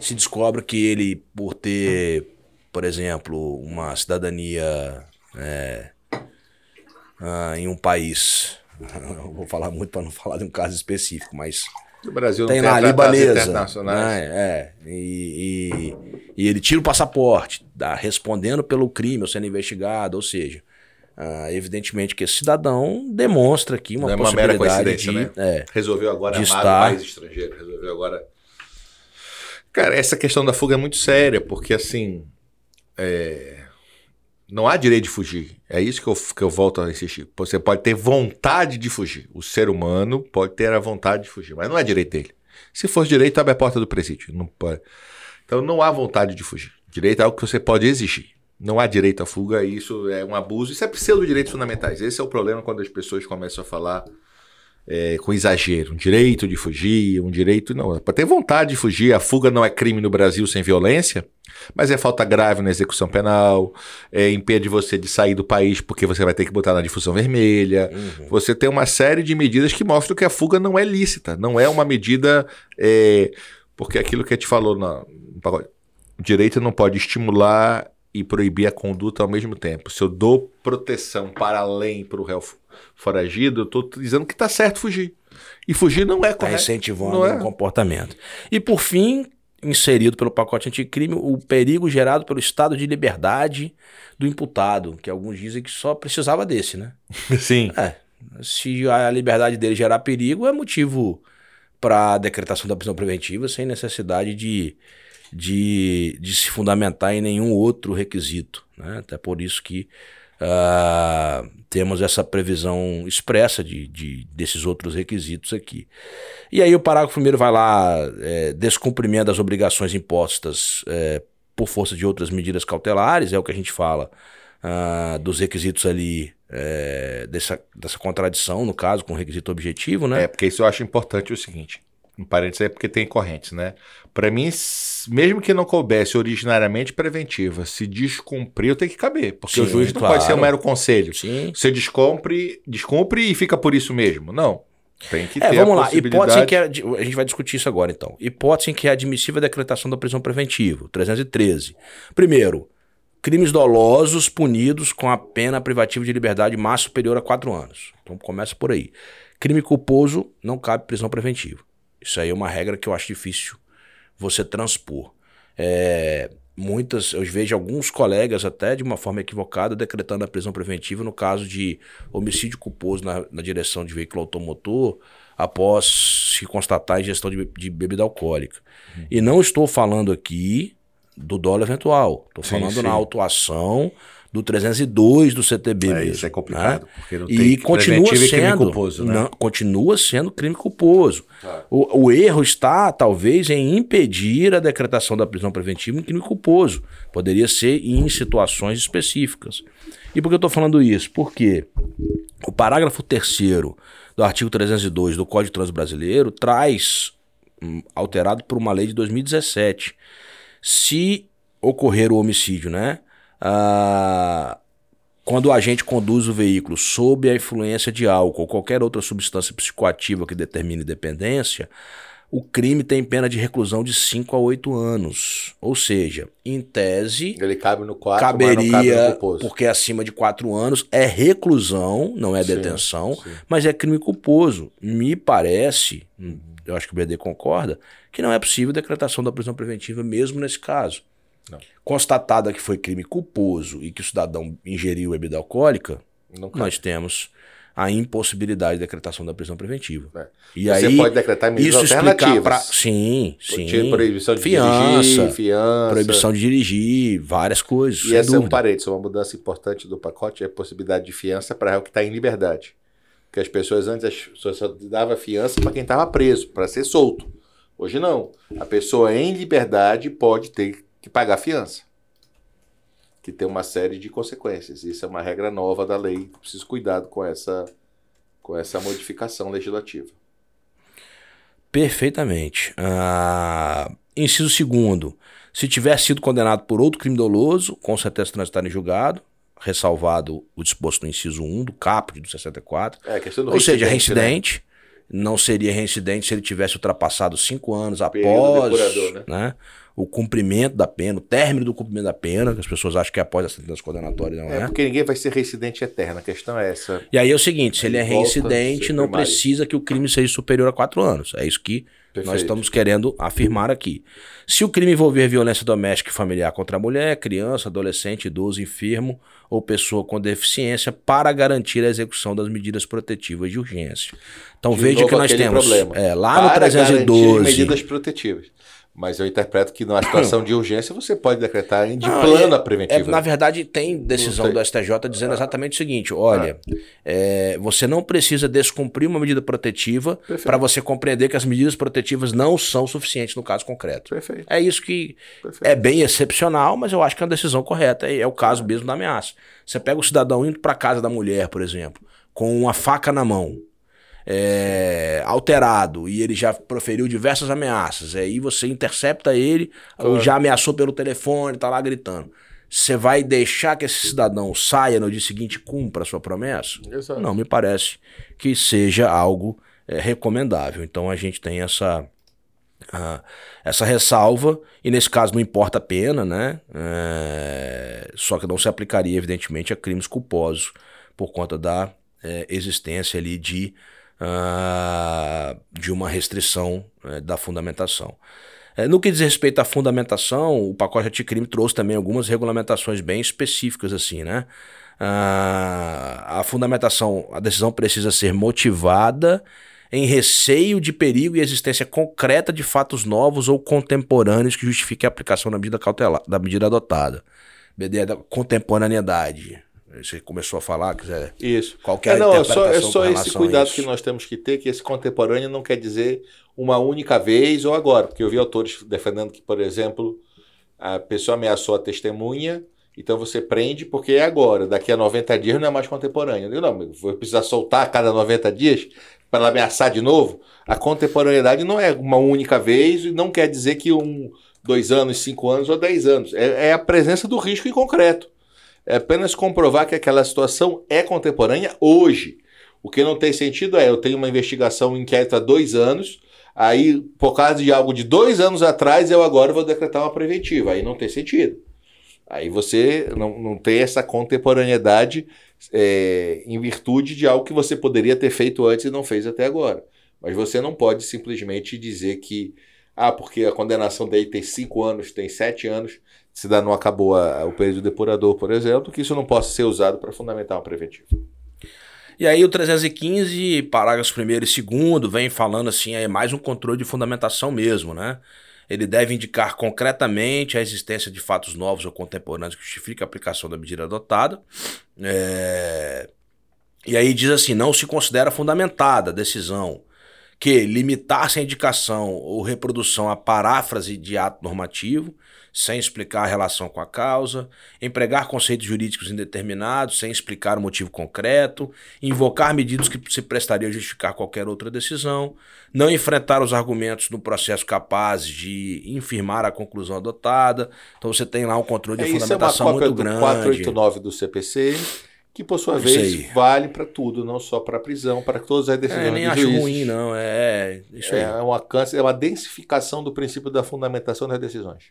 [0.00, 2.26] se descobre que ele, por ter,
[2.72, 5.04] por exemplo, uma cidadania
[5.36, 5.90] é,
[7.20, 8.58] ah, em um país.
[8.80, 11.64] Não vou falar muito para não falar de um caso específico, mas.
[12.06, 13.82] O Brasil tem lá a libanesa.
[13.82, 14.24] Né?
[14.24, 15.96] É, e,
[16.36, 20.62] e, e, ele tira o passaporte, tá respondendo pelo crime ou sendo investigado, ou seja,
[21.20, 25.30] ah, evidentemente que esse cidadão demonstra aqui uma, Não é uma possibilidade de, né?
[25.36, 26.90] é, resolveu agora de amar estar...
[26.90, 28.24] país estrangeiro, resolveu agora.
[29.72, 32.24] Cara, essa questão da fuga é muito séria, porque assim,
[32.96, 33.64] é...
[34.48, 35.56] não há direito de fugir.
[35.68, 37.28] É isso que eu, que eu volto a insistir.
[37.36, 39.28] Você pode ter vontade de fugir.
[39.34, 42.30] O ser humano pode ter a vontade de fugir, mas não é direito dele.
[42.72, 44.32] Se fosse direito, abre a porta do presídio.
[44.32, 44.80] Não pode.
[45.44, 46.72] Então não há vontade de fugir.
[46.88, 48.37] Direito é algo que você pode exigir.
[48.60, 50.72] Não há direito à fuga, isso é um abuso.
[50.72, 52.00] Isso é pseudo-direitos fundamentais.
[52.00, 54.04] Esse é o problema quando as pessoas começam a falar
[54.88, 55.92] é, com exagero.
[55.92, 57.74] Um direito de fugir, um direito.
[57.74, 59.12] Não, para ter vontade de fugir.
[59.12, 61.24] A fuga não é crime no Brasil sem violência,
[61.74, 63.74] mas é falta grave na execução penal,
[64.10, 67.12] é, impede você de sair do país porque você vai ter que botar na difusão
[67.12, 67.90] vermelha.
[67.92, 68.28] Uhum.
[68.28, 71.60] Você tem uma série de medidas que mostram que a fuga não é lícita, não
[71.60, 72.46] é uma medida.
[72.78, 73.30] É,
[73.76, 75.06] porque aquilo que a gente falou no,
[75.44, 75.64] no
[76.18, 77.88] o direito não pode estimular
[78.18, 79.90] e proibir a conduta ao mesmo tempo.
[79.90, 82.42] Se eu dou proteção para além para o réu
[82.94, 85.14] foragido, eu estou dizendo que está certo fugir.
[85.66, 86.56] E fugir não é tá correto.
[86.56, 87.38] Está incentivando o é.
[87.38, 88.16] comportamento.
[88.50, 89.26] E por fim,
[89.62, 93.74] inserido pelo pacote anticrime, o perigo gerado pelo estado de liberdade
[94.18, 96.92] do imputado, que alguns dizem que só precisava desse, né?
[97.38, 97.70] Sim.
[97.76, 97.94] É,
[98.42, 101.22] se a liberdade dele gerar perigo, é motivo
[101.80, 104.76] para a decretação da prisão preventiva, sem necessidade de
[105.32, 108.64] de, de se fundamentar em nenhum outro requisito.
[108.76, 108.98] Né?
[108.98, 109.88] Até por isso que
[110.40, 115.86] uh, temos essa previsão expressa de, de, desses outros requisitos aqui.
[116.50, 121.22] E aí o parágrafo primeiro vai lá, é, descumprimento das obrigações impostas é,
[121.54, 124.10] por força de outras medidas cautelares, é o que a gente fala
[124.62, 130.24] uh, dos requisitos ali é, dessa, dessa contradição, no caso, com o requisito objetivo, né?
[130.24, 131.82] É, porque isso eu acho importante o seguinte,
[132.18, 133.74] um parênteses aí porque tem correntes, né?
[134.12, 134.50] Para mim,
[135.08, 139.34] mesmo que não coubesse originariamente preventiva, se descumprir, tem que caber.
[139.34, 140.14] Porque Sim, o juiz não claro.
[140.14, 141.14] pode ser um mero conselho.
[141.14, 141.52] Sim.
[141.54, 144.32] Você descumpre, descumpre e fica por isso mesmo.
[144.32, 144.62] Não.
[145.10, 145.94] Tem que é, ter vamos lá.
[145.94, 148.16] Hipótese em que é, a gente vai discutir isso agora, então.
[148.18, 151.76] Hipótese em que é admissível a decretação da prisão preventiva, 313.
[152.16, 152.68] Primeiro,
[153.22, 157.92] crimes dolosos punidos com a pena privativa de liberdade mais superior a quatro anos.
[158.02, 158.90] Então começa por aí.
[159.38, 161.67] Crime culposo não cabe prisão preventiva.
[162.00, 163.56] Isso aí é uma regra que eu acho difícil
[164.16, 165.12] você transpor.
[165.56, 171.04] É, muitas, eu vejo alguns colegas até de uma forma equivocada decretando a prisão preventiva
[171.04, 171.78] no caso de
[172.12, 174.98] homicídio culposo na, na direção de veículo automotor
[175.36, 175.86] após
[176.36, 178.60] se constatar a ingestão de, de bebida alcoólica.
[178.96, 179.06] Uhum.
[179.10, 180.76] E não estou falando aqui
[181.16, 182.82] do dolo eventual, estou falando sim.
[182.82, 183.90] na autuação
[184.32, 186.12] do 302 do CTB é, mesmo.
[186.12, 186.88] Isso é complicado, né?
[186.96, 189.14] porque não e continua sendo, crime culposo, né?
[189.14, 191.24] não, continua sendo crime culposo.
[191.42, 191.62] Ah.
[191.70, 196.82] O, o, erro está, talvez, em impedir a decretação da prisão preventiva em crime culposo.
[197.10, 199.62] Poderia ser em situações específicas.
[200.14, 201.10] E por que eu estou falando isso?
[201.10, 201.66] Porque
[202.46, 203.38] o parágrafo 3
[204.14, 207.12] do artigo 302 do Código Trans Brasileiro traz,
[207.62, 209.94] hum, alterado por uma lei de 2017,
[210.60, 211.26] se
[211.62, 212.98] ocorrer o homicídio, né?
[213.40, 214.58] Ah,
[215.24, 219.54] quando o agente conduz o veículo sob a influência de álcool ou qualquer outra substância
[219.54, 221.68] psicoativa que determine dependência,
[222.30, 225.54] o crime tem pena de reclusão de 5 a 8 anos.
[225.60, 227.36] Ou seja, em tese.
[227.40, 232.36] Ele cabe no 4, caberia, cabe no porque acima de 4 anos é reclusão, não
[232.36, 233.30] é sim, detenção, sim.
[233.48, 234.70] mas é crime culposo.
[234.80, 236.06] Me parece,
[236.66, 237.78] eu acho que o BD concorda,
[238.12, 241.02] que não é possível decretação da prisão preventiva mesmo nesse caso.
[241.50, 241.58] Não.
[241.84, 246.00] Constatada que foi crime culposo e que o cidadão ingeriu bebida alcoólica,
[246.54, 247.30] nós temos
[247.78, 250.10] a impossibilidade de decretação da prisão preventiva.
[250.16, 250.26] É.
[250.56, 252.42] E Você aí, pode decretar medidas isso alternativas.
[252.42, 252.58] Pra...
[252.58, 253.88] Sim, sim.
[253.88, 255.90] Proibição de fiança, dirigir, fiança.
[255.92, 258.04] Proibição de dirigir, várias coisas.
[258.06, 258.44] E essa dúvida.
[258.44, 261.82] é um parede, uma mudança importante do pacote, é a possibilidade de fiança para o
[261.82, 262.74] que está em liberdade.
[263.30, 266.82] Porque as pessoas antes as pessoas só davam fiança para quem estava preso, para ser
[266.82, 267.30] solto.
[267.78, 268.32] Hoje não.
[268.58, 271.82] A pessoa em liberdade pode ter que pagar fiança.
[273.22, 274.84] Que tem uma série de consequências.
[274.84, 276.30] Isso é uma regra nova da lei.
[276.40, 277.64] Preciso cuidado com essa,
[278.42, 280.08] com essa modificação legislativa.
[281.70, 282.72] Perfeitamente.
[282.76, 285.16] Ah, inciso segundo.
[285.52, 289.20] Se tiver sido condenado por outro crime doloso, com sentença transitada em julgado,
[289.60, 293.00] ressalvado o disposto no inciso 1 do caput do 64.
[293.04, 294.56] É, questão do ou seja, reincidente.
[294.56, 294.67] Né?
[295.10, 298.22] Não seria reincidente se ele tivesse ultrapassado cinco anos após.
[299.14, 299.24] Né?
[299.26, 299.54] né?
[299.98, 303.18] o cumprimento da pena, o término do cumprimento da pena, que as pessoas acham que
[303.18, 304.58] é após a sentença condenatória, não é?
[304.58, 307.02] É, porque ninguém vai ser reincidente eterno, a questão é essa.
[307.12, 310.08] E aí é o seguinte, se ele, ele é reincidente, não precisa que o crime
[310.08, 311.32] seja superior a quatro anos.
[311.36, 312.32] É isso que Perfeito.
[312.32, 314.02] nós estamos querendo afirmar aqui.
[314.46, 319.20] Se o crime envolver violência doméstica e familiar contra a mulher, criança, adolescente, idoso, enfermo
[319.50, 324.16] ou pessoa com deficiência, para garantir a execução das medidas protetivas de urgência.
[324.58, 328.46] Então de veja que nós temos é, lá para no 312 medidas protetivas.
[328.98, 332.58] Mas eu interpreto que numa situação de urgência você pode decretar de não, plano a
[332.58, 332.98] preventiva.
[332.98, 336.74] É, na verdade, tem decisão do STJ dizendo exatamente o seguinte: olha, ah.
[337.04, 342.32] é, você não precisa descumprir uma medida protetiva para você compreender que as medidas protetivas
[342.32, 344.10] não são suficientes no caso concreto.
[344.10, 344.46] Perfeito.
[344.50, 345.64] É isso que Perfeito.
[345.64, 348.10] é bem excepcional, mas eu acho que é uma decisão correta.
[348.10, 349.34] É o caso mesmo da ameaça.
[349.64, 352.02] Você pega o cidadão indo para casa da mulher, por exemplo,
[352.34, 353.60] com uma faca na mão
[354.30, 360.20] é, alterado e ele já proferiu diversas ameaças, aí você intercepta ele, claro.
[360.20, 362.30] já ameaçou pelo telefone, tá lá gritando.
[362.68, 366.78] Você vai deixar que esse cidadão saia no dia seguinte e cumpra a sua promessa?
[366.92, 367.18] Exato.
[367.18, 367.98] Não me parece
[368.36, 370.84] que seja algo é, recomendável.
[370.84, 372.06] Então a gente tem essa.
[372.92, 373.20] Uh,
[373.64, 376.60] essa ressalva, e nesse caso não importa a pena, né?
[376.72, 380.72] É, só que não se aplicaria, evidentemente, a crimes culposos
[381.16, 383.74] por conta da é, existência ali de
[384.20, 388.14] uh, de uma restrição uh, da fundamentação.
[388.76, 393.20] Uh, no que diz respeito à fundamentação, o pacote anticrime trouxe também algumas regulamentações bem
[393.20, 394.46] específicas, assim, né?
[395.00, 399.44] Ah, a fundamentação, a decisão precisa ser motivada
[399.92, 405.08] em receio de perigo e existência concreta de fatos novos ou contemporâneos que justifiquem a
[405.08, 407.22] aplicação da medida cautelar, da medida adotada.
[407.76, 409.62] BD é da contemporaneidade.
[410.02, 411.34] Você começou a falar, quiser.
[411.40, 411.78] Isso.
[411.82, 414.68] Qualquer é, não, é só, é só esse cuidado que nós temos que ter, que
[414.68, 416.22] esse contemporâneo não quer dizer
[416.56, 418.06] uma única vez ou agora.
[418.06, 420.18] Porque eu vi autores defendendo que, por exemplo,
[420.78, 422.64] a pessoa ameaçou a testemunha,
[422.96, 424.66] então você prende porque é agora.
[424.66, 426.46] Daqui a 90 dias não é mais contemporâneo.
[426.46, 428.88] Eu digo, não, vou precisar soltar a cada 90 dias
[429.30, 430.40] para ameaçar de novo.
[430.66, 434.30] A contemporaneidade não é uma única vez e não quer dizer que um,
[434.64, 436.32] dois anos, cinco anos ou dez anos.
[436.34, 438.28] É, é a presença do risco em concreto
[438.88, 442.38] é apenas comprovar que aquela situação é contemporânea hoje.
[442.82, 446.22] O que não tem sentido é eu tenho uma investigação, um inquérito há dois anos,
[446.54, 450.72] aí por causa de algo de dois anos atrás eu agora vou decretar uma preventiva.
[450.72, 451.62] Aí não tem sentido.
[452.26, 455.26] Aí você não, não tem essa contemporaneidade
[455.70, 459.44] é, em virtude de algo que você poderia ter feito antes e não fez até
[459.44, 459.84] agora.
[460.18, 462.54] Mas você não pode simplesmente dizer que,
[462.96, 466.00] ah, porque a condenação dele tem cinco anos, tem sete anos,
[466.38, 469.64] se dá, não acabou a, o período depurador, por exemplo, que isso não possa ser
[469.64, 471.08] usado para fundamentar uma preventiva.
[472.16, 476.78] E aí o 315, parágrafos 1 e 2, vem falando assim, é mais um controle
[476.78, 478.20] de fundamentação mesmo, né?
[478.70, 483.50] Ele deve indicar concretamente a existência de fatos novos ou contemporâneos que justifiquem a aplicação
[483.50, 484.40] da medida adotada.
[485.02, 486.08] É...
[486.86, 489.82] E aí diz assim: não se considera fundamentada a decisão
[490.38, 495.14] que limitar-se a indicação ou reprodução a paráfrase de ato normativo,
[495.52, 497.48] sem explicar a relação com a causa,
[497.82, 503.72] empregar conceitos jurídicos indeterminados, sem explicar o motivo concreto, invocar medidas que se prestariam a
[503.72, 505.34] justificar qualquer outra decisão,
[505.74, 510.70] não enfrentar os argumentos no processo capazes de infirmar a conclusão adotada.
[510.96, 513.18] Então você tem lá um controle de é, fundamentação isso é uma muito grande.
[513.18, 518.40] 489 do CPC que por sua vez vale para tudo, não só para prisão, para
[518.40, 519.60] todas as decisões é, nem acho juízes.
[519.60, 521.40] ruim não, é, é isso é aí.
[521.40, 521.64] uma
[521.94, 524.86] é uma densificação do princípio da fundamentação das decisões.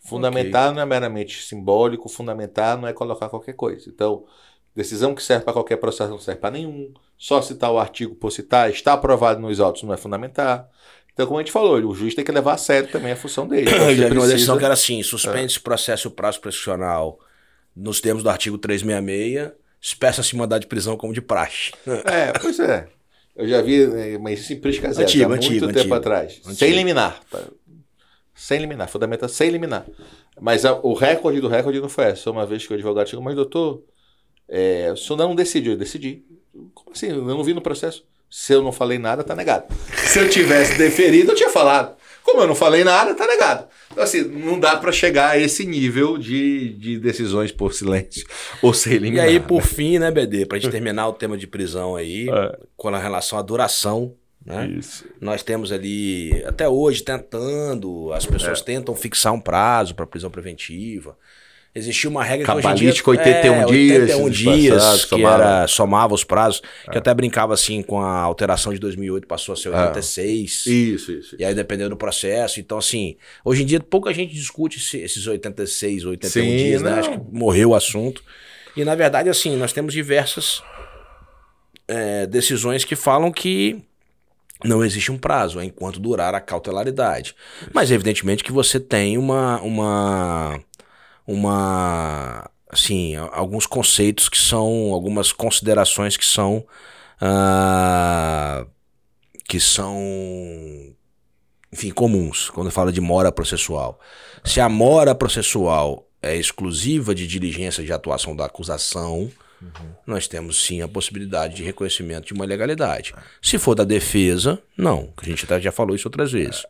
[0.00, 0.76] Fundamentar okay.
[0.76, 3.88] não é meramente simbólico, fundamentar não é colocar qualquer coisa.
[3.88, 4.24] Então,
[4.74, 6.92] decisão que serve para qualquer processo não serve para nenhum.
[7.16, 10.68] Só citar o artigo por citar, está aprovado nos autos não é fundamentar.
[11.12, 13.46] Então, como a gente falou, o juiz tem que levar a sério também a função
[13.46, 13.68] dele.
[13.70, 15.62] Então, Eu já vi uma decisão que era assim: suspende-se é.
[15.62, 17.18] processo o prazo prescricional
[17.76, 19.52] nos termos do artigo 366
[19.82, 21.72] Espeça-se mandar de prisão como de praxe.
[22.04, 22.86] É, pois é.
[23.34, 25.94] Eu já vi, eh, mas isso em Prisca Zero, antigo, há muito antigo, tempo antigo.
[25.94, 26.32] atrás.
[26.44, 26.54] Antigo.
[26.54, 27.20] Sem liminar.
[28.34, 29.84] Sem liminar, fundamental sem liminar.
[30.40, 32.30] Mas a, o recorde do recorde não foi essa.
[32.30, 33.82] Uma vez que o advogado chegou, mas doutor,
[34.48, 35.72] é, o senhor não decidiu.
[35.72, 36.24] Eu decidi.
[36.74, 37.08] Como assim?
[37.08, 38.04] Eu não vi no processo.
[38.30, 39.64] Se eu não falei nada, tá negado.
[39.96, 41.96] Se eu tivesse deferido, eu tinha falado.
[42.22, 43.66] Como eu não falei nada, tá negado.
[43.90, 48.26] Então, assim, não dá para chegar a esse nível de, de decisões por silêncio
[48.62, 49.26] ou ser eliminado.
[49.26, 52.58] E aí, por fim, né, BD, pra gente terminar o tema de prisão aí, é.
[52.76, 54.14] com a relação à duração
[54.44, 54.66] né?
[54.66, 55.06] Isso.
[55.20, 58.64] Nós temos ali, até hoje, tentando, as pessoas é.
[58.64, 61.16] tentam fixar um prazo para prisão preventiva.
[61.74, 64.10] Existia uma regra que hoje em dia, 81 é, dias.
[64.10, 65.34] 81 dias, que somava.
[65.34, 66.90] era, somava os prazos, é.
[66.90, 70.64] que até brincava assim com a alteração de 2008, passou a ser 86.
[70.66, 70.70] É.
[70.70, 71.36] Isso, isso.
[71.38, 72.60] E aí dependendo do processo.
[72.60, 76.92] Então, assim, hoje em dia pouca gente discute esses 86, 81 Sim, dias, né?
[76.92, 78.22] Acho que morreu o assunto.
[78.76, 80.62] E na verdade, assim, nós temos diversas
[81.88, 83.82] é, decisões que falam que
[84.64, 87.34] não existe um prazo enquanto durar a cautelaridade.
[87.72, 90.60] Mas evidentemente que você tem uma uma
[91.26, 96.64] uma assim, alguns conceitos que são algumas considerações que são
[97.20, 98.66] uh,
[99.46, 99.96] que são
[101.72, 104.00] enfim, comuns quando fala de mora processual.
[104.44, 109.94] Se a mora processual é exclusiva de diligência de atuação da acusação, uhum.
[110.06, 113.14] nós temos sim a possibilidade de reconhecimento de uma ilegalidade.
[113.40, 115.12] Se for da defesa, não.
[115.16, 116.64] A gente já falou isso outras vezes.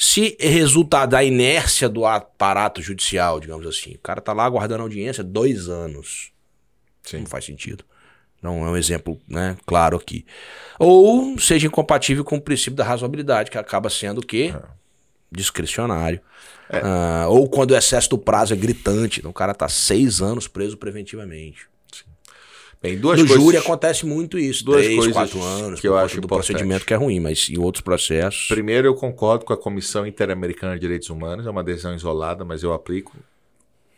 [0.00, 5.22] Se resultar da inércia do aparato judicial, digamos assim, o cara tá lá aguardando audiência
[5.22, 6.32] dois anos.
[7.02, 7.18] Sim.
[7.18, 7.84] Não faz sentido.
[8.42, 10.24] Não é um exemplo né, claro aqui.
[10.78, 14.54] Ou seja incompatível com o princípio da razoabilidade, que acaba sendo o quê?
[14.56, 14.62] É.
[15.30, 16.22] Discricionário.
[16.70, 16.78] É.
[16.78, 19.20] Uh, ou quando o excesso do prazo é gritante.
[19.20, 21.68] Então o cara tá seis anos preso preventivamente.
[22.82, 25.98] Bem, duas no coisas, júri acontece muito isso, duas três, coisas quatro anos, que eu
[25.98, 26.46] acho do importante.
[26.46, 28.48] procedimento que é ruim, mas em outros processos...
[28.48, 32.62] Primeiro, eu concordo com a Comissão Interamericana de Direitos Humanos, é uma decisão isolada, mas
[32.62, 33.14] eu aplico,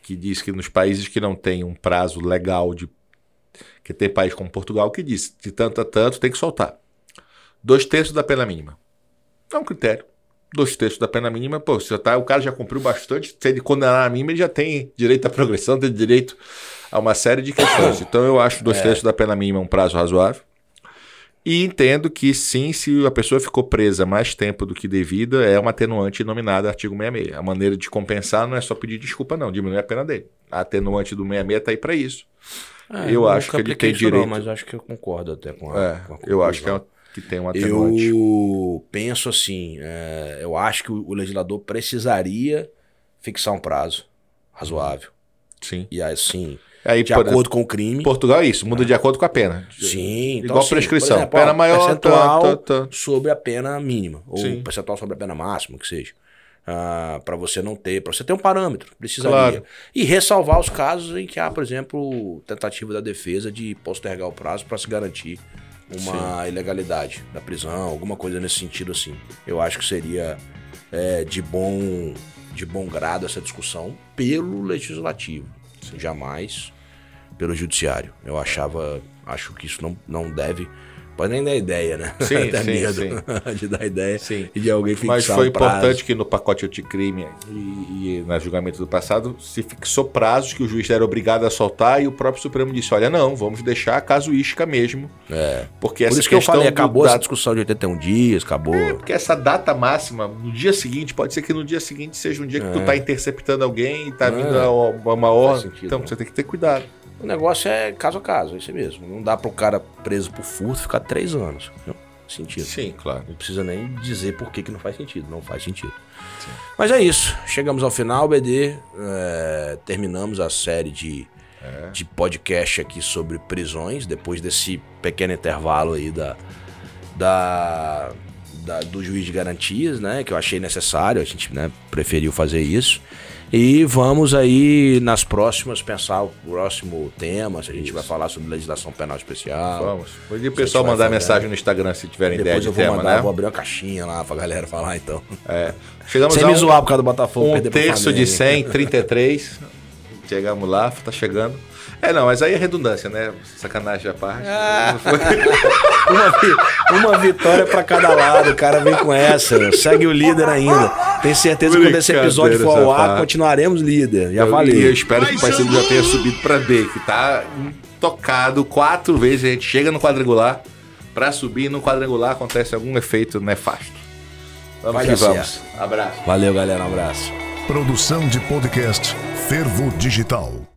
[0.03, 2.89] que diz que nos países que não têm um prazo legal de...
[3.85, 6.76] que tem país como Portugal, que diz de tanto a tanto tem que soltar.
[7.62, 8.76] Dois terços da pena mínima.
[9.53, 10.05] É um critério.
[10.53, 13.61] Dois terços da pena mínima, pô, se tá, o cara já cumpriu bastante, se ele
[13.61, 16.37] condenar a mínima, ele já tem direito à progressão, tem direito
[16.93, 18.01] a uma série de questões.
[18.12, 18.82] Então eu acho dois é.
[18.82, 20.43] terços da pena mínima um prazo razoável.
[21.45, 25.59] E entendo que sim, se a pessoa ficou presa mais tempo do que devida, é
[25.59, 27.36] uma atenuante nominada artigo 66.
[27.36, 30.26] A maneira de compensar não é só pedir desculpa, não, diminuir a pena dele.
[30.51, 32.26] A atenuante do 66 está aí para isso.
[32.93, 34.20] É, eu acho que ele tem direito.
[34.20, 35.82] Não, mas acho que eu concordo até com a.
[35.82, 36.80] É, com a eu acho que, é,
[37.14, 38.05] que tem um atenuante.
[38.05, 42.70] Eu penso assim, é, eu acho que o, o legislador precisaria
[43.20, 44.07] fixar um prazo
[44.53, 45.11] razoável.
[45.61, 45.88] Sim.
[45.90, 48.03] E assim, Aí, de acordo com o crime.
[48.03, 49.68] Portugal é isso, muda de acordo com a pena.
[49.78, 51.16] Sim, então, Igual prescrição.
[51.18, 52.89] Exemplo, pena maior, percentual tá, tá, tá.
[52.91, 54.22] sobre a pena mínima.
[54.26, 54.61] Ou sim.
[54.62, 56.12] percentual sobre a pena máxima, que seja.
[56.66, 59.61] Ah, para você não ter, para você ter um parâmetro, precisaria.
[59.61, 59.64] Claro.
[59.95, 64.33] E ressalvar os casos em que há, por exemplo, tentativa da defesa de postergar o
[64.33, 65.41] prazo para se garantir
[65.91, 66.49] uma sim.
[66.49, 69.14] ilegalidade da prisão, alguma coisa nesse sentido assim.
[69.47, 70.39] Eu acho que seria
[70.91, 72.14] é, de bom
[72.55, 75.47] de bom grado essa discussão pelo legislativo.
[75.99, 76.72] Jamais
[77.38, 78.12] pelo judiciário.
[78.24, 80.68] Eu achava, acho que isso não, não deve
[81.17, 82.15] Pode nem dar ideia, né?
[82.21, 83.11] Sim, Até sim, medo sim.
[83.57, 84.49] de dar ideia sim.
[84.55, 88.79] e de alguém fixar Mas foi importante que no pacote anticrime e, e no julgamento
[88.79, 92.43] do passado se fixou prazos que o juiz era obrigado a soltar e o próprio
[92.43, 95.11] Supremo disse, olha, não, vamos deixar a casuística mesmo.
[95.31, 95.67] É.
[95.81, 98.75] Porque Por isso que eu falei, acabou essa discussão de 81 dias, acabou.
[98.75, 102.43] É, porque essa data máxima, no dia seguinte, pode ser que no dia seguinte seja
[102.43, 102.71] um dia que é.
[102.71, 104.31] tu tá interceptando alguém e tá é.
[104.31, 105.73] vindo uma, uma ordem.
[105.83, 106.07] Então né?
[106.07, 106.85] você tem que ter cuidado.
[107.23, 109.07] O negócio é caso a caso, é isso mesmo.
[109.07, 111.70] Não dá para o cara preso por furto ficar três anos.
[111.87, 111.95] Não
[112.33, 112.64] sentido.
[112.64, 113.25] Sim, claro.
[113.29, 115.27] Não precisa nem dizer por que, que não faz sentido.
[115.31, 115.93] Não faz sentido.
[116.41, 116.51] Sim.
[116.79, 117.37] Mas é isso.
[117.47, 118.75] Chegamos ao final, BD.
[118.99, 121.27] É, terminamos a série de,
[121.62, 121.91] é.
[121.91, 124.07] de podcast aqui sobre prisões.
[124.07, 126.37] Depois desse pequeno intervalo aí da,
[127.16, 128.12] da,
[128.64, 130.25] da, do juiz de garantias, né?
[130.25, 131.20] Que eu achei necessário.
[131.20, 133.01] A gente né, preferiu fazer isso.
[133.53, 137.94] E vamos aí nas próximas pensar o próximo tema, se a gente Isso.
[137.94, 139.84] vai falar sobre legislação penal especial.
[139.84, 140.09] Vamos.
[140.26, 143.16] Pode o pessoal mandar mensagem no Instagram se tiverem ideia de eu vou tema, mandar,
[143.16, 143.20] né?
[143.20, 145.20] vou abrir uma caixinha lá pra galera falar então.
[145.46, 145.74] É.
[146.07, 147.57] Chegamos Sem a um, me zoar por causa do Botafogo.
[147.57, 149.61] Um terço de 100, 33.
[150.26, 151.55] Chegamos lá, tá chegando.
[152.03, 153.30] É, não, mas aí é redundância, né?
[153.57, 154.42] Sacanagem à parte.
[154.44, 154.96] Ah.
[156.90, 159.70] uma, uma, vitória para cada lado, o cara vem com essa.
[159.70, 160.88] Segue o líder ainda.
[161.22, 164.32] Tenho certeza que quando esse episódio for ao ar, continuaremos líder.
[164.32, 164.74] Já falei.
[164.74, 167.44] E eu espero que o Paysandu já tenha subido para B, que tá
[168.00, 169.44] tocado quatro vezes.
[169.44, 170.61] A gente chega no quadrangular.
[171.14, 173.92] Para subir no quadrangular acontece algum efeito nefasto.
[174.82, 175.46] Vamos Vai que vamos.
[175.46, 175.80] Certo.
[175.80, 176.22] Abraço.
[176.26, 176.82] Valeu, galera.
[176.82, 177.32] Um abraço.
[177.66, 179.14] Produção de podcast
[179.48, 180.72] Fervo Digital.